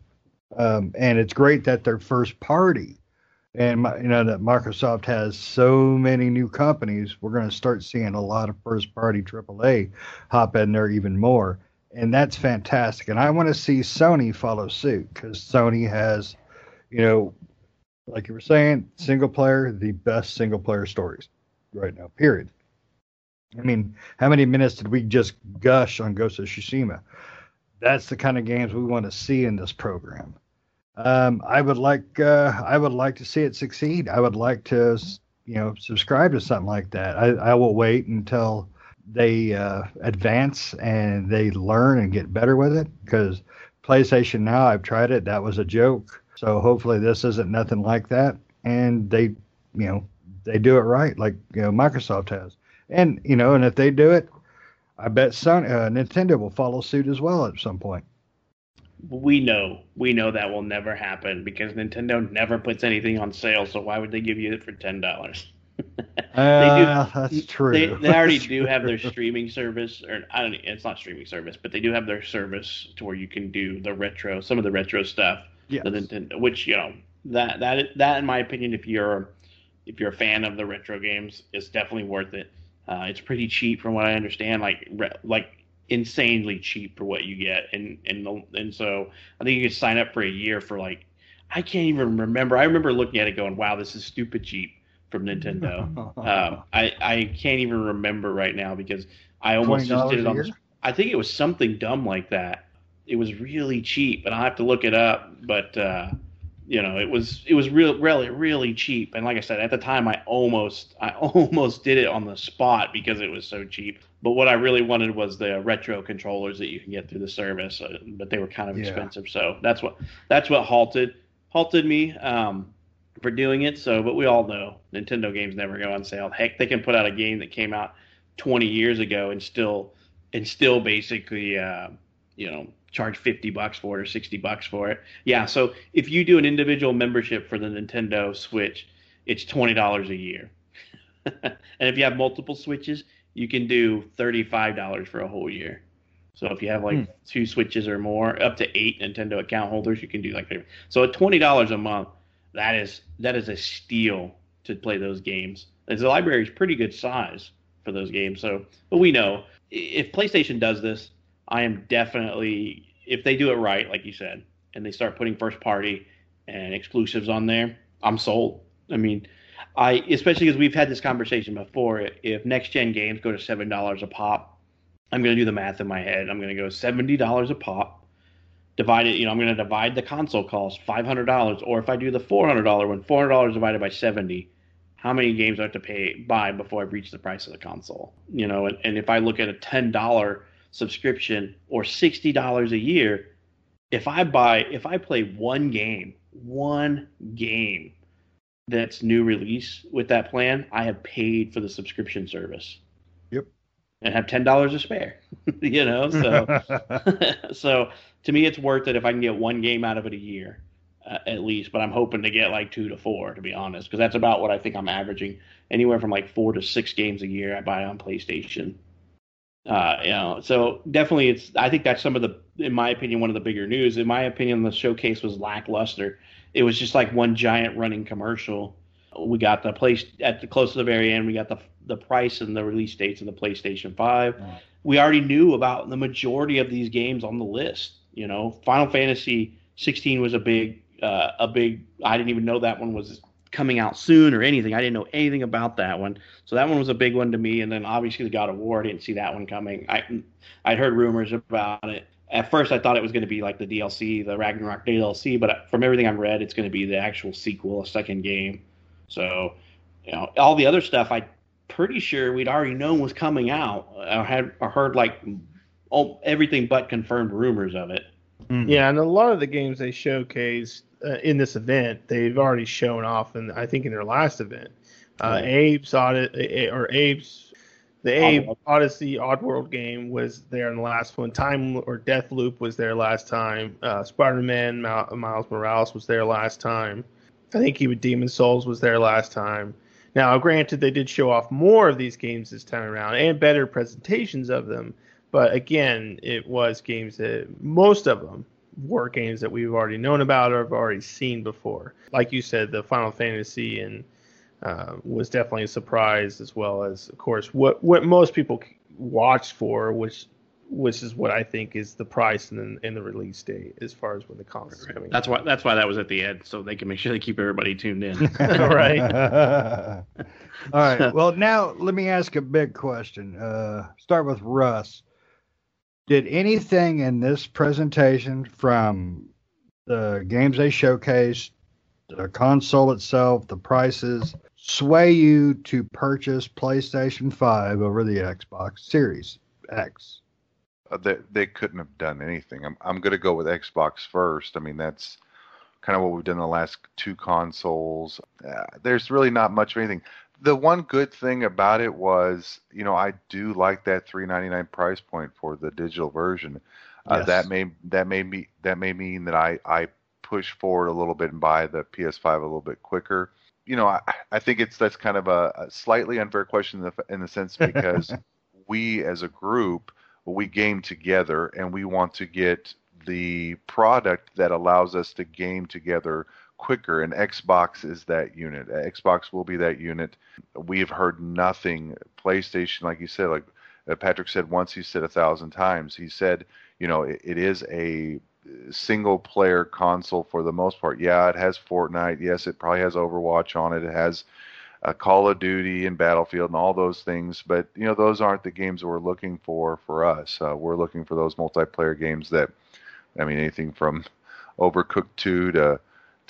[0.56, 2.98] Um, and it's great that they're first party,
[3.54, 7.16] and you know that Microsoft has so many new companies.
[7.20, 9.92] We're going to start seeing a lot of first party AAA
[10.30, 11.60] hop in there even more,
[11.92, 13.08] and that's fantastic.
[13.08, 16.36] And I want to see Sony follow suit because Sony has,
[16.90, 17.34] you know,
[18.06, 21.28] like you were saying, single player, the best single player stories
[21.72, 22.10] right now.
[22.16, 22.48] Period.
[23.58, 27.00] I mean, how many minutes did we just gush on Ghost of Tsushima?
[27.80, 30.34] That's the kind of games we want to see in this program.
[30.96, 34.08] Um, I would like uh, I would like to see it succeed.
[34.08, 34.98] I would like to
[35.46, 37.16] you know subscribe to something like that.
[37.16, 38.68] I, I will wait until
[39.12, 43.42] they uh, advance and they learn and get better with it because
[43.82, 45.24] PlayStation Now I've tried it.
[45.24, 46.22] That was a joke.
[46.36, 48.36] So hopefully this isn't nothing like that.
[48.64, 49.34] And they
[49.74, 50.06] you know
[50.44, 52.56] they do it right like you know Microsoft has.
[52.88, 54.28] And you know and if they do it,
[54.98, 58.04] I bet Sony, uh, Nintendo will follow suit as well at some point
[59.08, 63.66] we know we know that will never happen because Nintendo never puts anything on sale.
[63.66, 65.52] So why would they give you it for ten dollars?
[66.34, 67.72] Uh, that's true.
[67.72, 70.54] They, they already do have their streaming service, or I don't.
[70.54, 73.80] It's not streaming service, but they do have their service to where you can do
[73.80, 75.40] the retro, some of the retro stuff.
[75.68, 75.84] Yes.
[75.84, 76.92] The Nintendo, which you know
[77.26, 79.30] that that that in my opinion, if you're
[79.86, 82.50] if you're a fan of the retro games, it's definitely worth it.
[82.88, 84.62] Uh, it's pretty cheap from what I understand.
[84.62, 84.88] Like
[85.22, 89.10] like insanely cheap for what you get, and and and so
[89.40, 91.04] I think you can sign up for a year for like
[91.50, 92.56] I can't even remember.
[92.56, 94.72] I remember looking at it going, "Wow, this is stupid cheap."
[95.10, 95.82] From Nintendo,
[96.18, 99.06] um, I I can't even remember right now because
[99.42, 100.36] I almost just did it on.
[100.36, 100.52] The,
[100.82, 102.66] I think it was something dumb like that.
[103.06, 105.32] It was really cheap, and I have to look it up.
[105.46, 106.10] But uh,
[106.70, 109.14] you know, it was it was real really really cheap.
[109.16, 112.36] And like I said, at the time, I almost I almost did it on the
[112.36, 113.98] spot because it was so cheap.
[114.22, 117.28] But what I really wanted was the retro controllers that you can get through the
[117.28, 118.86] service, uh, but they were kind of yeah.
[118.86, 119.28] expensive.
[119.28, 119.96] So that's what
[120.28, 121.14] that's what halted
[121.48, 122.72] halted me um,
[123.22, 123.78] for doing it.
[123.78, 126.30] So, but we all know Nintendo games never go on sale.
[126.30, 127.94] Heck, they can put out a game that came out
[128.36, 129.92] 20 years ago and still
[130.32, 131.88] and still basically uh,
[132.36, 135.00] you know charge 50 bucks for it or 60 bucks for it.
[135.24, 138.88] Yeah, so if you do an individual membership for the Nintendo Switch,
[139.26, 140.50] it's $20 a year.
[141.42, 143.04] and if you have multiple Switches,
[143.34, 145.82] you can do $35 for a whole year.
[146.34, 147.04] So if you have like hmm.
[147.26, 150.50] two Switches or more, up to eight Nintendo account holders, you can do like
[150.88, 152.08] so at $20 a month,
[152.54, 154.34] that is that is a steal
[154.64, 155.66] to play those games.
[155.86, 157.50] the library is pretty good size
[157.84, 158.40] for those games.
[158.40, 161.10] So, but we know if PlayStation does this,
[161.48, 164.44] I am definitely if they do it right, like you said,
[164.74, 166.06] and they start putting first party
[166.46, 168.60] and exclusives on there, I'm sold.
[168.90, 169.26] I mean,
[169.76, 172.08] I especially because we've had this conversation before.
[172.22, 174.58] If next gen games go to seven dollars a pop,
[175.12, 176.28] I'm going to do the math in my head.
[176.28, 177.99] I'm going to go seventy dollars a pop.
[178.80, 179.16] Divide it.
[179.16, 181.60] You know, I'm going to divide the console cost five hundred dollars.
[181.62, 184.50] Or if I do the four hundred dollar one, four hundred dollars divided by seventy.
[184.96, 187.52] How many games do I have to pay buy before I reach the price of
[187.52, 188.14] the console?
[188.32, 192.78] You know, and, and if I look at a ten dollar subscription or $60 a
[192.78, 193.26] year,
[193.90, 197.92] if I buy, if I play one game, one game
[198.68, 202.78] that's new release with that plan, I have paid for the subscription service.
[203.30, 203.46] Yep.
[204.02, 205.20] And have ten dollars to spare.
[205.60, 206.62] you know, so
[207.52, 207.90] so
[208.24, 210.18] to me, it's worth it if I can get one game out of it a
[210.18, 210.62] year,
[211.08, 211.72] uh, at least.
[211.72, 214.40] But I'm hoping to get like two to four, to be honest, because that's about
[214.40, 215.38] what I think I'm averaging.
[215.70, 218.74] Anywhere from like four to six games a year I buy on PlayStation.
[219.66, 221.52] Uh, you know, so definitely, it's.
[221.54, 223.98] I think that's some of the, in my opinion, one of the bigger news.
[223.98, 226.18] In my opinion, the showcase was lackluster.
[226.54, 228.76] It was just like one giant running commercial.
[229.18, 231.26] We got the place at the close to the very end.
[231.26, 234.40] We got the the price and the release dates of the PlayStation Five.
[234.40, 234.62] Right.
[234.82, 237.99] We already knew about the majority of these games on the list.
[238.12, 241.84] You know, Final Fantasy 16 was a big, uh, a big.
[242.04, 244.74] I didn't even know that one was coming out soon or anything.
[244.74, 246.18] I didn't know anything about that one.
[246.44, 247.62] So that one was a big one to me.
[247.62, 249.86] And then obviously the God of War, I didn't see that one coming.
[249.88, 250.22] I
[250.64, 252.06] I'd heard rumors about it.
[252.30, 255.38] At first, I thought it was going to be like the DLC, the Ragnarok DLC,
[255.38, 258.62] but from everything I've read, it's going to be the actual sequel, a second game.
[259.08, 259.54] So,
[260.04, 261.24] you know, all the other stuff, I
[261.66, 263.88] pretty sure we'd already known was coming out.
[263.98, 265.20] I had I heard like
[265.90, 268.04] oh, everything but confirmed rumors of it.
[268.48, 268.68] Mm-hmm.
[268.68, 272.64] Yeah, and a lot of the games they showcased uh, in this event, they've already
[272.64, 274.68] shown off, and I think in their last event,
[275.20, 276.34] uh, Abe's Audit
[276.72, 277.50] or Abe's
[278.02, 281.30] the Abe Oddysee Oddworld game was there in the last one.
[281.30, 283.76] Time or Deathloop was there last time.
[283.82, 287.04] Uh, Spider-Man Miles Morales was there last time.
[287.54, 289.74] I think even Demon Souls was there last time.
[290.14, 293.66] Now, granted, they did show off more of these games this time around and better
[293.66, 294.94] presentations of them.
[295.30, 298.44] But again, it was games that most of them
[298.84, 301.94] were games that we've already known about or have already seen before.
[302.12, 304.04] Like you said, the Final Fantasy and
[304.62, 308.62] uh, was definitely a surprise, as well as, of course, what what most people
[308.98, 310.26] watched for, which
[310.70, 313.92] which is what I think is the price and the, and the release date as
[313.92, 315.10] far as when the console is coming.
[315.10, 317.18] That's why that's why that was at the end, so they can make sure they
[317.18, 318.18] keep everybody tuned in.
[318.40, 319.00] right.
[320.72, 321.12] All right.
[321.14, 323.36] Well, now let me ask a big question.
[323.36, 325.02] Uh, start with Russ.
[326.10, 329.28] Did anything in this presentation from
[329.86, 331.52] the games they showcased,
[332.08, 339.38] the console itself, the prices, sway you to purchase PlayStation 5 over the Xbox Series
[339.70, 340.22] X?
[340.90, 342.64] Uh, they, they couldn't have done anything.
[342.64, 344.56] I'm, I'm going to go with Xbox first.
[344.56, 345.16] I mean, that's
[345.80, 348.20] kind of what we've done the last two consoles.
[348.44, 350.02] Uh, there's really not much of anything.
[350.40, 355.00] The one good thing about it was, you know, I do like that 3.99 price
[355.00, 356.60] point for the digital version.
[357.06, 357.26] Uh, Yes.
[357.26, 359.88] That may that may be that may mean that I I
[360.22, 363.32] push forward a little bit and buy the PS5 a little bit quicker.
[363.66, 364.00] You know, I,
[364.32, 367.28] I think it's that's kind of a, a slightly unfair question in the, in the
[367.28, 368.12] sense because
[368.66, 369.92] we as a group
[370.24, 372.74] we game together and we want to get
[373.06, 376.26] the product that allows us to game together
[376.60, 378.68] quicker and Xbox is that unit.
[378.68, 380.16] Xbox will be that unit.
[380.54, 383.44] We have heard nothing PlayStation like you said like
[383.90, 385.96] uh, Patrick said once he said a thousand times.
[385.96, 386.44] He said,
[386.78, 388.20] you know, it, it is a
[388.70, 391.00] single player console for the most part.
[391.00, 392.20] Yeah, it has Fortnite.
[392.20, 393.82] Yes, it probably has Overwatch on it.
[393.82, 394.24] It has
[394.82, 397.42] uh, Call of Duty and Battlefield and all those things.
[397.46, 400.38] But you know, those aren't the games we're looking for for us.
[400.40, 402.50] Uh, we're looking for those multiplayer games that,
[403.18, 404.04] I mean, anything from
[404.58, 405.80] Overcooked 2 to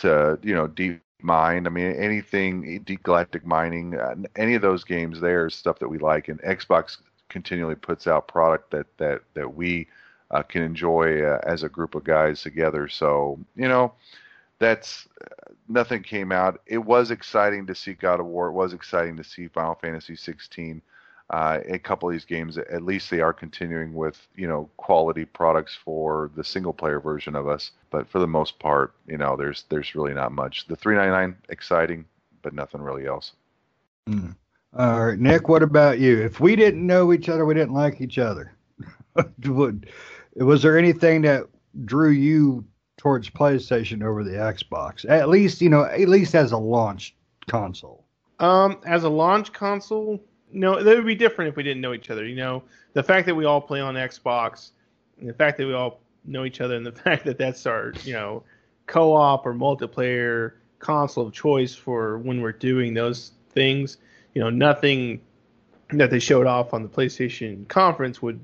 [0.05, 1.67] you know Deep Mind.
[1.67, 3.99] I mean, anything Deep Galactic Mining.
[3.99, 6.29] Uh, any of those games there is stuff that we like.
[6.29, 6.99] And Xbox
[7.29, 9.87] continually puts out product that that that we
[10.31, 12.89] uh, can enjoy uh, as a group of guys together.
[12.89, 13.93] So you know,
[14.59, 16.61] that's uh, nothing came out.
[16.67, 18.49] It was exciting to see God of War.
[18.49, 20.83] It was exciting to see Final Fantasy 16.
[21.31, 25.25] Uh, a couple of these games, at least they are continuing with you know quality
[25.25, 27.71] products for the single player version of us.
[27.91, 30.67] But for the most part, you know, there's there's really not much.
[30.67, 32.05] The 399 exciting,
[32.43, 33.33] but nothing really else.
[34.09, 34.31] Hmm.
[34.77, 36.21] All right, Nick, what about you?
[36.21, 38.53] If we didn't know each other, we didn't like each other.
[39.45, 39.91] Would,
[40.37, 41.45] was there anything that
[41.85, 42.65] drew you
[42.97, 45.09] towards PlayStation over the Xbox?
[45.09, 47.15] At least, you know, at least as a launch
[47.49, 48.05] console.
[48.39, 50.21] Um, as a launch console,
[50.53, 52.27] no, that would be different if we didn't know each other.
[52.27, 54.71] You know, the fact that we all play on Xbox,
[55.19, 57.93] and the fact that we all know each other, and the fact that that's our,
[58.05, 58.43] you know,
[58.87, 63.99] co-op or multiplayer console of choice for when we're doing those things.
[64.35, 65.21] You know, nothing
[65.91, 68.41] that they showed off on the PlayStation conference would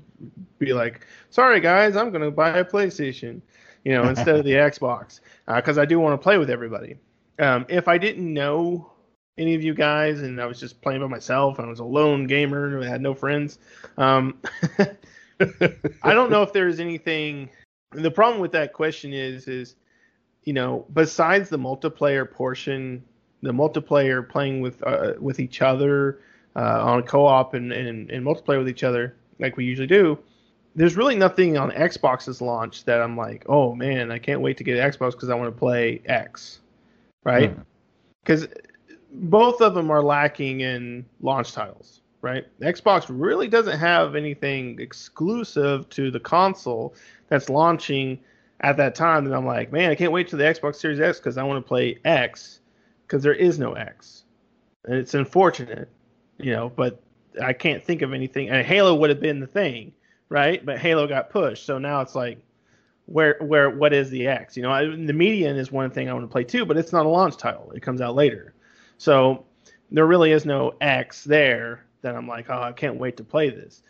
[0.59, 3.41] be like, "Sorry guys, I'm going to buy a PlayStation,"
[3.83, 6.97] you know, instead of the Xbox, because I do want to play with everybody.
[7.39, 8.91] Um, if I didn't know
[9.37, 12.27] any of you guys and I was just playing by myself I was a lone
[12.27, 13.59] gamer and I had no friends,
[13.97, 14.37] um,
[15.39, 17.49] I don't know if there's anything.
[17.91, 19.75] The problem with that question is, is
[20.43, 23.03] you know, besides the multiplayer portion,
[23.41, 26.21] the multiplayer playing with uh, with each other
[26.55, 30.17] uh, on co-op and, and and multiplayer with each other like we usually do.
[30.75, 34.63] There's really nothing on Xbox's launch that I'm like, oh man, I can't wait to
[34.63, 36.59] get Xbox because I want to play X,
[37.23, 37.57] right?
[38.23, 38.47] Because
[39.11, 42.45] both of them are lacking in launch titles, right?
[42.61, 46.95] Xbox really doesn't have anything exclusive to the console
[47.29, 48.19] that's launching
[48.61, 49.25] at that time.
[49.25, 51.63] And I'm like, man, I can't wait to the Xbox Series X because I want
[51.63, 52.59] to play X
[53.05, 54.23] because there is no X.
[54.85, 55.89] And it's unfortunate,
[56.37, 57.01] you know, but
[57.41, 58.49] I can't think of anything.
[58.49, 59.93] And Halo would have been the thing,
[60.29, 60.65] right?
[60.65, 61.65] But Halo got pushed.
[61.65, 62.39] So now it's like,
[63.05, 64.57] where, where, what is the X?
[64.57, 66.91] You know, I, the Medium is one thing I want to play too, but it's
[66.91, 67.71] not a launch title.
[67.71, 68.53] It comes out later.
[68.97, 69.45] So
[69.91, 73.49] there really is no X there that I'm like, oh, I can't wait to play
[73.49, 73.83] this.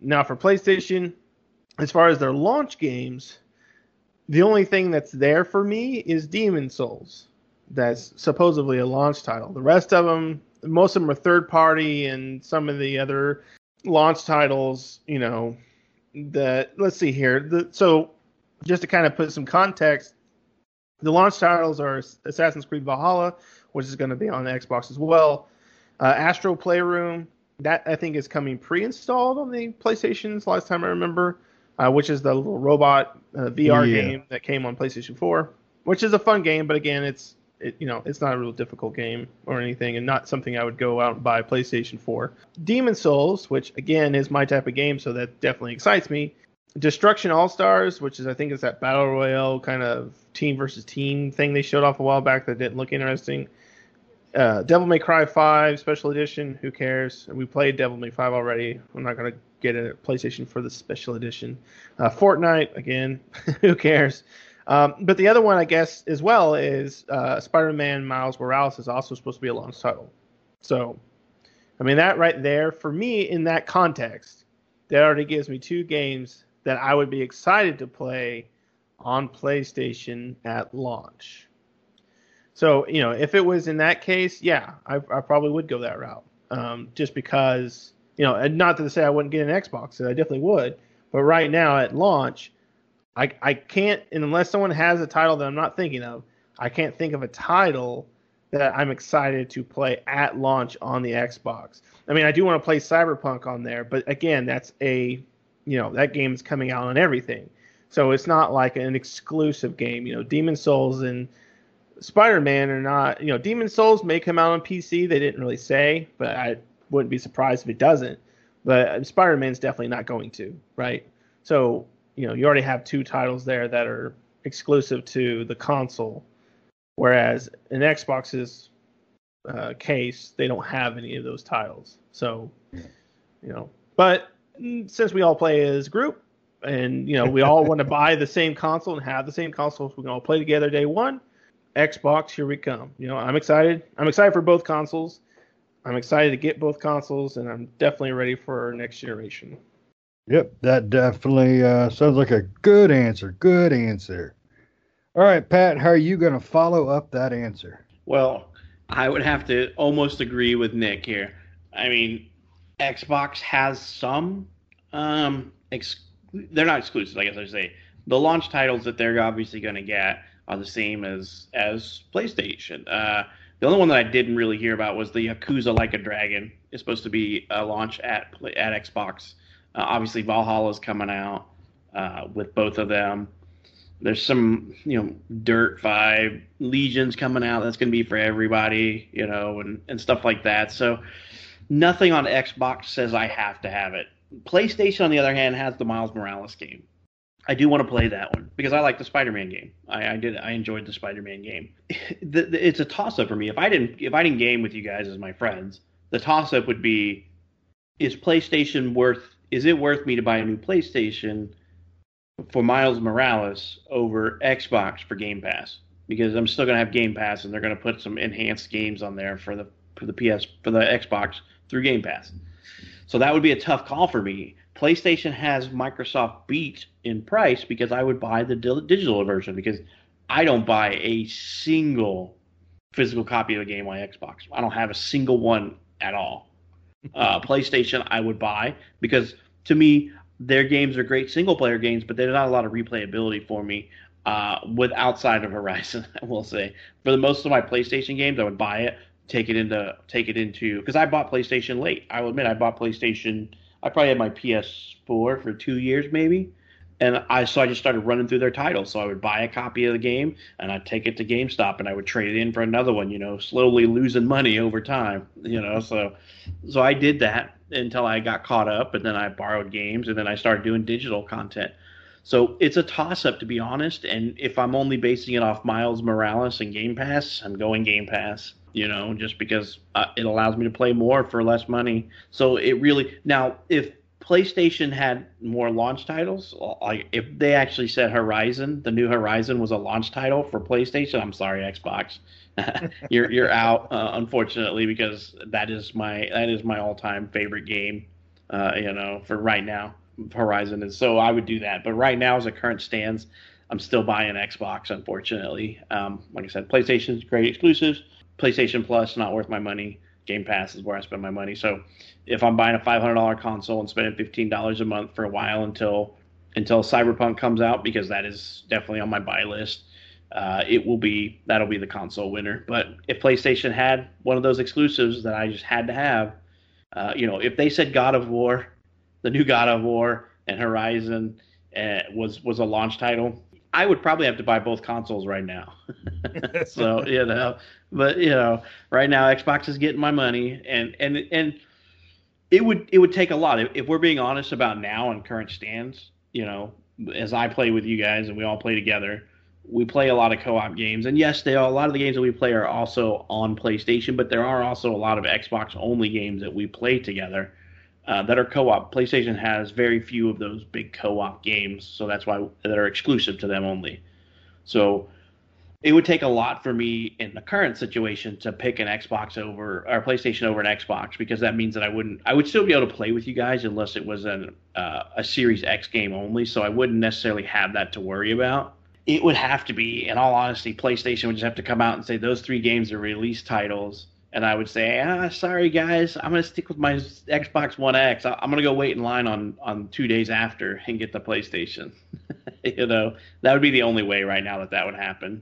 [0.00, 1.12] Now for PlayStation,
[1.78, 3.38] as far as their launch games,
[4.28, 7.28] the only thing that's there for me is Demon Souls.
[7.70, 9.52] That's supposedly a launch title.
[9.52, 13.44] The rest of them, most of them are third party, and some of the other
[13.84, 15.56] launch titles, you know,
[16.14, 17.40] that let's see here.
[17.40, 18.10] The, so
[18.64, 20.14] just to kind of put some context,
[21.04, 23.34] the launch titles are Assassin's Creed Valhalla,
[23.72, 25.48] which is going to be on the Xbox as well.
[26.00, 27.28] Uh, Astro Playroom,
[27.60, 30.46] that I think is coming pre-installed on the PlayStations.
[30.46, 31.38] Last time I remember,
[31.78, 34.02] uh, which is the little robot uh, VR Yeah.
[34.02, 35.50] game that came on PlayStation 4,
[35.84, 38.50] which is a fun game, but again, it's it, you know it's not a real
[38.52, 42.32] difficult game or anything, and not something I would go out and buy PlayStation for.
[42.64, 46.34] Demon Souls, which again is my type of game, so that definitely excites me.
[46.78, 50.84] Destruction All Stars, which is I think is that battle royale kind of team versus
[50.84, 53.48] team thing they showed off a while back that didn't look interesting.
[54.34, 56.58] Uh, Devil May Cry 5 Special Edition.
[56.60, 57.28] Who cares?
[57.28, 58.80] We played Devil May 5 already.
[58.94, 61.56] I'm not gonna get a PlayStation for the Special Edition.
[61.98, 63.20] Uh, Fortnite again.
[63.60, 64.24] who cares?
[64.66, 68.88] Um, but the other one, I guess, as well is uh, Spider-Man Miles Morales is
[68.88, 70.10] also supposed to be a launch title.
[70.62, 70.98] So,
[71.78, 74.44] I mean, that right there for me in that context,
[74.88, 78.48] that already gives me two games that I would be excited to play
[78.98, 81.48] on PlayStation at launch.
[82.54, 85.78] So, you know, if it was in that case, yeah, I, I probably would go
[85.78, 86.24] that route.
[86.50, 90.10] Um, just because, you know, and not to say I wouldn't get an Xbox, I
[90.10, 90.78] definitely would.
[91.10, 92.52] But right now at launch,
[93.16, 96.22] I, I can't, unless someone has a title that I'm not thinking of,
[96.58, 98.06] I can't think of a title
[98.52, 101.80] that I'm excited to play at launch on the Xbox.
[102.08, 105.20] I mean, I do want to play Cyberpunk on there, but again, that's a,
[105.64, 107.48] you know, that game is coming out on everything.
[107.88, 110.06] So it's not like an exclusive game.
[110.06, 111.28] You know, Demon Souls and
[112.00, 115.08] Spider Man are not, you know, Demon Souls may come out on PC.
[115.08, 116.56] They didn't really say, but I
[116.90, 118.18] wouldn't be surprised if it doesn't.
[118.64, 121.06] But Spider Man's definitely not going to, right?
[121.42, 121.86] So,
[122.16, 126.24] you know, you already have two titles there that are exclusive to the console.
[126.96, 128.70] Whereas in Xbox's
[129.48, 131.98] uh, case, they don't have any of those titles.
[132.12, 132.82] So, you
[133.52, 134.30] know, but
[134.86, 136.22] since we all play as a group,
[136.62, 139.52] and you know we all want to buy the same console and have the same
[139.52, 141.20] console so we can all play together day one
[141.76, 145.20] xbox here we come you know i'm excited i'm excited for both consoles
[145.84, 149.58] i'm excited to get both consoles and i'm definitely ready for next generation
[150.26, 153.32] Yep, that definitely uh, sounds like a good answer.
[153.32, 154.34] Good answer.
[155.14, 157.84] All right, Pat, how are you going to follow up that answer?
[158.06, 158.48] Well,
[158.88, 161.34] I would have to almost agree with Nick here.
[161.74, 162.30] I mean,
[162.80, 164.46] Xbox has some
[164.94, 166.00] um, ex-
[166.32, 167.72] they're not exclusive, I guess I should say.
[168.06, 172.84] The launch titles that they're obviously going to get are the same as as PlayStation.
[172.86, 173.24] Uh,
[173.60, 176.52] the only one that I didn't really hear about was the Yakuza Like a Dragon.
[176.70, 179.34] It's supposed to be a launch at at Xbox.
[179.74, 181.46] Uh, obviously, Valhalla is coming out
[181.94, 183.28] uh, with both of them.
[184.00, 185.14] There's some, you know,
[185.44, 187.62] Dirt Five Legions coming out.
[187.62, 190.70] That's going to be for everybody, you know, and and stuff like that.
[190.70, 190.98] So
[191.68, 194.06] nothing on Xbox says I have to have it.
[194.44, 196.82] PlayStation, on the other hand, has the Miles Morales game.
[197.46, 199.72] I do want to play that one because I like the Spider-Man game.
[199.88, 200.36] I, I did.
[200.36, 201.74] I enjoyed the Spider-Man game.
[201.90, 203.48] it's a toss-up for me.
[203.48, 206.66] If I didn't, if I didn't game with you guys as my friends, the toss-up
[206.66, 207.26] would be:
[207.98, 209.24] Is PlayStation worth?
[209.50, 211.50] Is it worth me to buy a new PlayStation
[212.50, 215.78] for Miles Morales over Xbox for Game Pass?
[216.08, 219.16] Because I'm still gonna have Game Pass, and they're gonna put some enhanced games on
[219.16, 222.32] there for the for the PS for the Xbox through Game Pass.
[223.06, 224.56] So that would be a tough call for me.
[224.74, 229.78] PlayStation has Microsoft beat in price because I would buy the digital version because
[230.28, 232.36] I don't buy a single
[232.92, 234.48] physical copy of a game on Xbox.
[234.52, 236.48] I don't have a single one at all.
[237.14, 239.34] Uh, PlayStation I would buy because
[239.64, 240.10] to me
[240.40, 243.62] their games are great single player games, but there's not a lot of replayability for
[243.62, 243.90] me
[244.24, 246.06] uh, with outside of Horizon.
[246.22, 248.96] I will say for the most of my PlayStation games, I would buy it
[249.28, 252.04] take it into take it into because I bought PlayStation late.
[252.10, 253.48] I will admit I bought PlayStation.
[253.82, 256.52] I probably had my PS4 for two years maybe,
[257.00, 258.90] and I so I just started running through their titles.
[258.90, 261.78] So I would buy a copy of the game and I'd take it to GameStop
[261.78, 263.10] and I would trade it in for another one.
[263.10, 265.26] You know, slowly losing money over time.
[265.42, 266.14] You know, so
[266.68, 270.16] so I did that until I got caught up, and then I borrowed games, and
[270.16, 271.72] then I started doing digital content.
[272.26, 274.04] So it's a toss up to be honest.
[274.04, 278.06] And if I'm only basing it off Miles Morales and Game Pass, I'm going Game
[278.06, 282.08] Pass you know, just because uh, it allows me to play more for less money.
[282.30, 288.10] So it really now if PlayStation had more launch titles, like if they actually said
[288.10, 292.18] Horizon, the new Horizon was a launch title for PlayStation, I'm sorry, Xbox.
[293.10, 298.06] you're you're out uh, unfortunately because that is my that is my all-time favorite game
[298.50, 299.92] uh, you know for right now
[300.32, 303.26] Horizon is so I would do that but right now as it current stands
[303.70, 308.04] I'm still buying Xbox unfortunately um, like I said PlayStation's great exclusives
[308.38, 310.00] PlayStation Plus not worth my money.
[310.26, 311.54] Game Pass is where I spend my money.
[311.54, 311.82] So
[312.26, 316.16] if I'm buying a $500 console and spending $15 a month for a while until
[316.56, 319.82] until Cyberpunk comes out, because that is definitely on my buy list,
[320.32, 322.64] uh, it will be that'll be the console winner.
[322.66, 326.34] But if PlayStation had one of those exclusives that I just had to have,
[326.94, 328.66] uh, you know, if they said God of War,
[329.22, 331.40] the new God of War and Horizon
[331.76, 333.42] uh, was was a launch title,
[333.74, 335.74] I would probably have to buy both consoles right now.
[336.66, 337.58] so you know,
[337.90, 341.58] but you know, right now Xbox is getting my money, and and and
[342.50, 345.24] it would it would take a lot if, if we're being honest about now and
[345.24, 346.12] current stands.
[346.32, 346.72] You know,
[347.14, 349.24] as I play with you guys and we all play together,
[349.68, 351.98] we play a lot of co-op games, and yes, they are, a lot of the
[351.98, 355.24] games that we play are also on PlayStation, but there are also a lot of
[355.24, 357.52] Xbox only games that we play together
[358.06, 358.92] uh, that are co-op.
[358.94, 363.38] PlayStation has very few of those big co-op games, so that's why that are exclusive
[363.38, 364.02] to them only.
[364.64, 365.08] So
[365.82, 369.36] it would take a lot for me in the current situation to pick an Xbox
[369.36, 372.64] over or PlayStation over an Xbox because that means that I wouldn't I would still
[372.64, 375.86] be able to play with you guys unless it was an uh, a Series X
[375.86, 378.74] game only, so I wouldn't necessarily have that to worry about.
[379.06, 381.96] It would have to be, in all honesty, PlayStation would just have to come out
[381.96, 386.16] and say those three games are release titles and I would say, ah, sorry guys,
[386.16, 388.26] I'm gonna stick with my Xbox One X.
[388.26, 391.92] I'm gonna go wait in line on on two days after and get the PlayStation.
[392.64, 395.40] you know, that would be the only way right now that that would happen.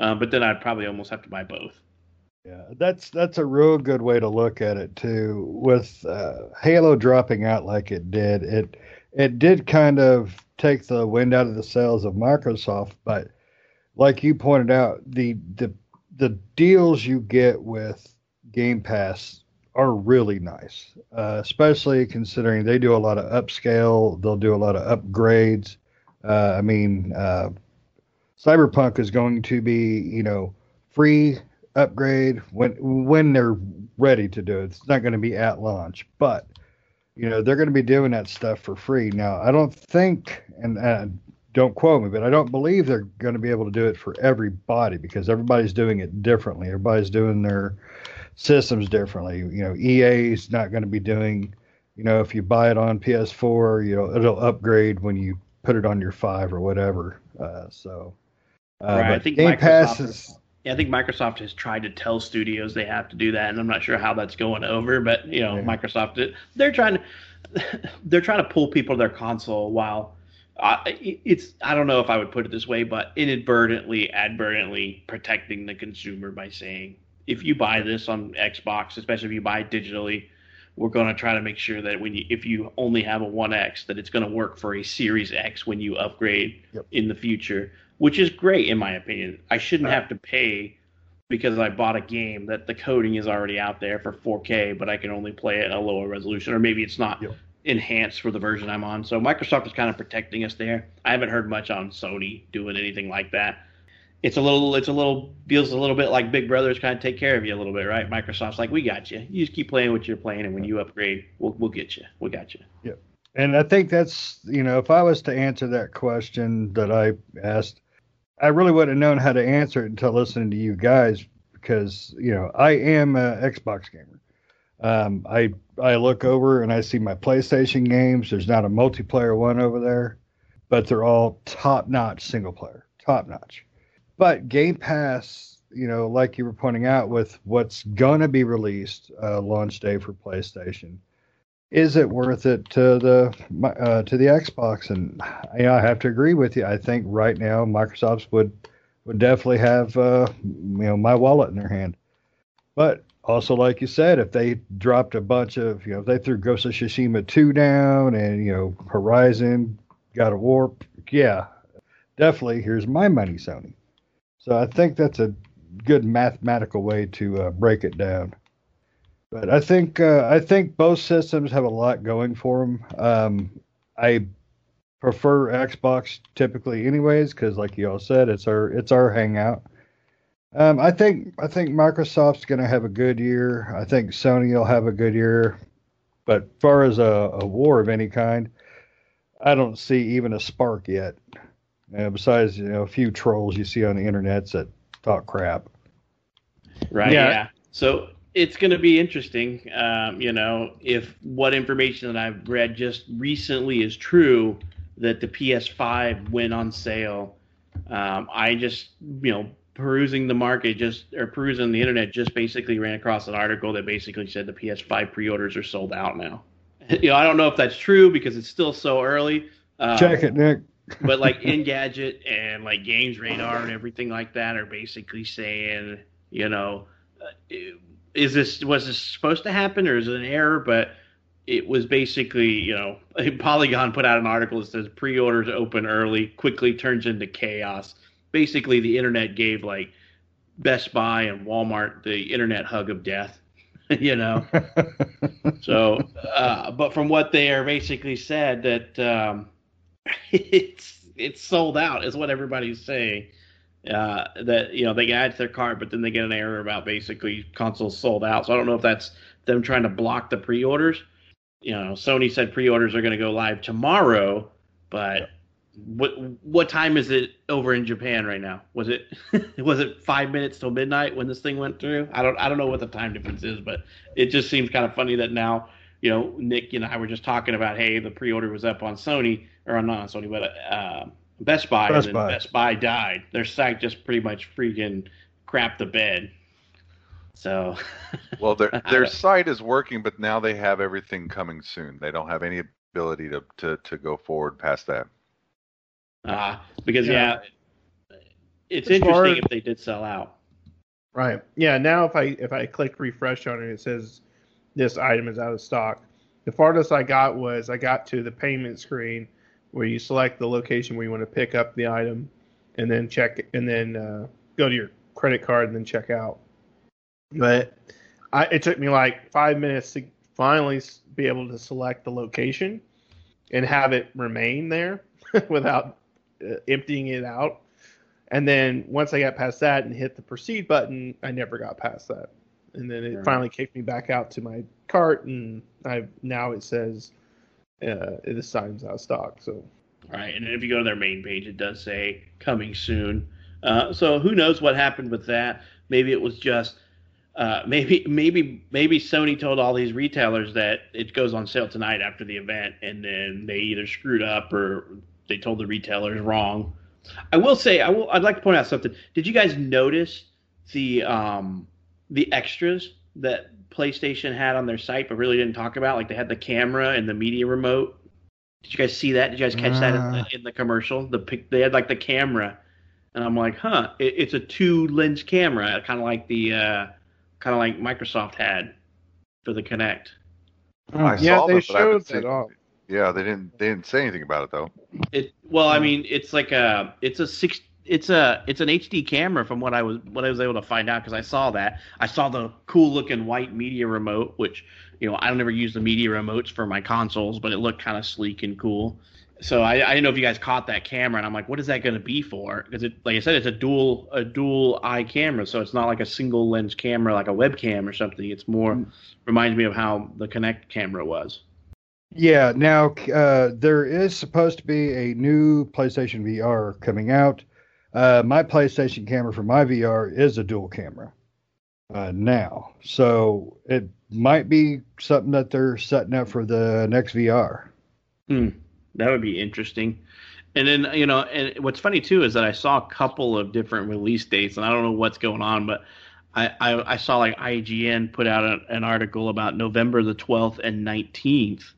[0.00, 1.74] Um, but then I'd probably almost have to buy both.
[2.46, 5.44] Yeah, that's that's a real good way to look at it too.
[5.50, 8.78] With uh, Halo dropping out like it did, it
[9.12, 12.92] it did kind of take the wind out of the sails of Microsoft.
[13.04, 13.28] But
[13.96, 15.74] like you pointed out, the the
[16.16, 18.14] the deals you get with
[18.52, 19.42] Game Pass
[19.74, 24.20] are really nice, uh, especially considering they do a lot of upscale.
[24.20, 25.76] They'll do a lot of upgrades.
[26.24, 27.50] Uh, I mean, uh,
[28.38, 30.54] Cyberpunk is going to be, you know,
[30.90, 31.38] free
[31.76, 33.56] upgrade when when they're
[33.96, 34.64] ready to do it.
[34.64, 36.46] It's not going to be at launch, but
[37.16, 39.10] you know they're going to be doing that stuff for free.
[39.10, 41.06] Now, I don't think, and uh,
[41.52, 43.96] don't quote me, but I don't believe they're going to be able to do it
[43.96, 46.68] for everybody because everybody's doing it differently.
[46.68, 47.76] Everybody's doing their
[48.40, 49.38] systems differently.
[49.38, 51.54] You know, EA is not going to be doing,
[51.94, 55.76] you know, if you buy it on PS4, you know, it'll upgrade when you put
[55.76, 57.20] it on your five or whatever.
[57.38, 58.14] Uh, so,
[58.80, 59.12] uh, right.
[59.12, 60.36] I think Game Microsoft Pass is.
[60.64, 63.58] Yeah, I think Microsoft has tried to tell studios they have to do that, and
[63.58, 65.00] I'm not sure how that's going over.
[65.00, 65.62] But you know, yeah.
[65.62, 66.98] Microsoft they're trying
[67.54, 70.16] to they're trying to pull people to their console while
[70.58, 75.02] uh, it's I don't know if I would put it this way, but inadvertently, advertently
[75.06, 76.96] protecting the consumer by saying
[77.26, 80.26] if you buy this on Xbox, especially if you buy it digitally,
[80.76, 83.26] we're going to try to make sure that when you if you only have a
[83.26, 86.86] One X, that it's going to work for a Series X when you upgrade yep.
[86.92, 89.40] in the future, which is great in my opinion.
[89.50, 90.76] I shouldn't have to pay
[91.28, 94.88] because I bought a game that the coding is already out there for 4K, but
[94.88, 97.36] I can only play it at a lower resolution, or maybe it's not yep.
[97.64, 99.04] enhanced for the version I'm on.
[99.04, 100.88] So Microsoft is kind of protecting us there.
[101.04, 103.58] I haven't heard much on Sony doing anything like that
[104.22, 107.02] it's a little it's a little feels a little bit like big brothers kind of
[107.02, 108.08] take care of you a little bit right?
[108.10, 109.26] Microsoft's like we got you.
[109.30, 112.04] You just keep playing what you're playing and when you upgrade we'll, we'll get you.
[112.18, 112.60] We got you.
[112.82, 112.92] Yeah.
[113.34, 117.12] And i think that's you know if i was to answer that question that i
[117.42, 117.80] asked
[118.40, 122.14] i really wouldn't have known how to answer it until listening to you guys because
[122.18, 124.20] you know i am an xbox gamer.
[124.80, 128.30] Um, i i look over and i see my playstation games.
[128.30, 130.18] There's not a multiplayer one over there
[130.68, 133.64] but they're all top notch single player top notch
[134.20, 139.10] but Game Pass, you know, like you were pointing out, with what's gonna be released
[139.22, 140.98] uh, launch day for PlayStation,
[141.70, 144.90] is it worth it to the uh, to the Xbox?
[144.90, 145.18] And
[145.56, 146.66] you know, I have to agree with you.
[146.66, 148.52] I think right now Microsoft would
[149.06, 151.96] would definitely have uh, you know my wallet in their hand.
[152.74, 156.18] But also, like you said, if they dropped a bunch of you know if they
[156.18, 159.78] threw Ghost of Tsushima two down and you know Horizon
[160.14, 161.46] got a warp, yeah,
[162.18, 162.60] definitely.
[162.60, 163.72] Here's my money, Sony.
[164.50, 165.32] So I think that's a
[165.84, 168.34] good mathematical way to uh, break it down.
[169.30, 172.84] But I think uh, I think both systems have a lot going for them.
[172.98, 173.60] Um,
[173.96, 174.26] I
[175.00, 179.62] prefer Xbox typically, anyways, because like you all said, it's our it's our hangout.
[180.52, 183.72] Um, I think I think Microsoft's going to have a good year.
[183.78, 185.60] I think Sony will have a good year.
[186.24, 188.50] But far as a, a war of any kind,
[189.40, 191.14] I don't see even a spark yet.
[191.96, 194.68] Uh, besides, you know, a few trolls you see on the internet that
[195.02, 195.68] talk crap.
[196.90, 197.12] Right.
[197.12, 197.28] Yeah.
[197.28, 197.48] yeah.
[197.72, 199.60] So it's going to be interesting.
[199.74, 204.58] Um, you know, if what information that I've read just recently is true,
[204.98, 207.36] that the PS5 went on sale.
[207.88, 212.78] Um, I just, you know, perusing the market, just or perusing the internet, just basically
[212.78, 216.42] ran across an article that basically said the PS5 pre-orders are sold out now.
[216.88, 219.48] you know, I don't know if that's true because it's still so early.
[219.78, 220.60] Um, Check it, Nick
[221.00, 225.98] but like Engadget and like Games Radar and everything like that are basically saying,
[226.30, 226.86] you know,
[227.20, 227.54] uh,
[228.14, 230.60] is this was this supposed to happen or is it an error?
[230.60, 230.90] But
[231.46, 232.98] it was basically, you know,
[233.38, 237.94] Polygon put out an article that says pre-orders open early, quickly turns into chaos.
[238.32, 239.90] Basically, the internet gave like
[240.58, 243.38] Best Buy and Walmart the internet hug of death.
[243.98, 244.46] you know,
[245.62, 245.98] so
[246.36, 249.48] uh, but from what they are basically said that um,
[250.32, 253.26] it's it's sold out is what everybody's saying.
[253.88, 256.60] uh, that you know they add to their cart, but then they get an error
[256.60, 258.46] about basically consoles sold out.
[258.46, 259.12] So I don't know if that's
[259.46, 261.02] them trying to block the pre-orders.
[261.62, 264.50] You know, Sony said pre-orders are going to go live tomorrow,
[264.90, 265.30] but
[265.86, 268.62] what what time is it over in Japan right now?
[268.74, 269.06] Was it
[269.58, 272.08] was it five minutes till midnight when this thing went through?
[272.12, 273.80] I don't I don't know what the time difference is, but
[274.16, 275.68] it just seems kind of funny that now
[276.02, 278.94] you know Nick and I were just talking about hey the pre-order was up on
[278.94, 280.42] Sony or on not on Sony but
[280.72, 281.06] uh,
[281.40, 282.32] Best Buy Best and then Buy.
[282.32, 283.22] Best Buy died.
[283.32, 285.06] Their site just pretty much freaking
[285.48, 286.30] crapped the bed.
[287.34, 287.76] So
[288.40, 291.98] Well, their their site is working, but now they have everything coming soon.
[292.00, 292.62] They don't have any
[292.94, 295.06] ability to to, to go forward past that.
[296.24, 297.40] uh, because Yeah.
[298.10, 298.16] yeah,
[298.68, 300.36] it's As interesting as- if they did sell out.
[301.12, 301.42] Right.
[301.56, 301.76] Yeah.
[301.78, 304.20] Now, if I if I click refresh on it, it says
[304.76, 306.02] this item is out of stock.
[306.44, 309.26] The farthest I got was I got to the payment screen
[309.72, 312.28] where you select the location where you want to pick up the item,
[312.76, 316.38] and then check and then uh, go to your credit card and then check out.
[317.32, 317.74] But
[318.32, 320.04] I, it took me like five minutes to
[320.34, 320.80] finally
[321.14, 322.80] be able to select the location
[323.52, 325.02] and have it remain there
[325.48, 325.98] without
[326.44, 327.60] uh, emptying it out.
[328.28, 331.76] And then once I got past that and hit the proceed button, I never got
[331.76, 332.30] past that.
[332.74, 333.24] And then it Right.
[333.24, 337.10] finally kicked me back out to my cart, and I now it says
[337.86, 339.38] uh, this item's out stock.
[339.40, 339.64] So
[340.12, 343.28] Right, and if you go to their main page, it does say coming soon.
[343.62, 345.62] Uh, so who knows what happened with that?
[345.88, 346.76] Maybe it was just
[347.36, 352.00] uh, maybe maybe maybe Sony told all these retailers that it goes on sale tonight
[352.00, 356.72] after the event, and then they either screwed up or they told the retailers wrong.
[357.32, 358.10] I will say I will.
[358.10, 358.94] I'd like to point out something.
[359.14, 360.24] Did you guys notice
[360.72, 361.68] the um,
[362.08, 365.96] the extras that PlayStation had on their site, but really didn't talk about?
[365.96, 367.96] Like they had the camera and the media remote.
[368.62, 369.30] Did you guys see that?
[369.30, 370.24] Did you guys catch that in Uh.
[370.30, 371.06] the, in the commercial?
[371.06, 372.58] The pic, they had like the camera,
[373.14, 376.86] and I'm like, huh, it, it's a two lens camera, kind of like the uh,
[377.38, 378.74] kind of like Microsoft had
[379.44, 380.08] for the Kinect.
[380.92, 382.50] I yeah, saw they that, but I haven't showed seen that off.
[382.88, 384.68] Yeah, they didn't they didn't say anything about it though.
[385.12, 389.06] It well, I mean, it's like a it's a six it's a it's an HD
[389.06, 391.50] camera from what I was what I was able to find out because I saw
[391.52, 394.64] that I saw the cool looking white media remote, which
[395.00, 397.82] you know I don't ever use the media remotes for my consoles, but it looked
[397.82, 398.98] kind of sleek and cool.
[399.42, 401.58] So I, I didn't know if you guys caught that camera, and I'm like, what
[401.58, 402.64] is that going to be for?
[402.64, 405.86] Because it, like I said, it's a dual a dual eye camera, so it's not
[405.86, 408.30] like a single lens camera like a webcam or something.
[408.30, 408.84] It's more
[409.24, 411.40] reminds me of how the Kinect camera was.
[412.12, 417.42] Yeah, now uh, there is supposed to be a new PlayStation VR coming out.
[417.92, 421.12] Uh, my PlayStation camera for my VR is a dual camera
[421.92, 427.68] uh, now, so it might be something that they're setting up for the next VR.
[428.28, 428.50] Hmm,
[428.94, 429.98] that would be interesting.
[430.54, 433.52] And then you know, and what's funny too is that I saw a couple of
[433.52, 435.84] different release dates, and I don't know what's going on, but
[436.34, 440.58] I I, I saw like IGN put out a, an article about November the 12th
[440.62, 441.72] and 19th,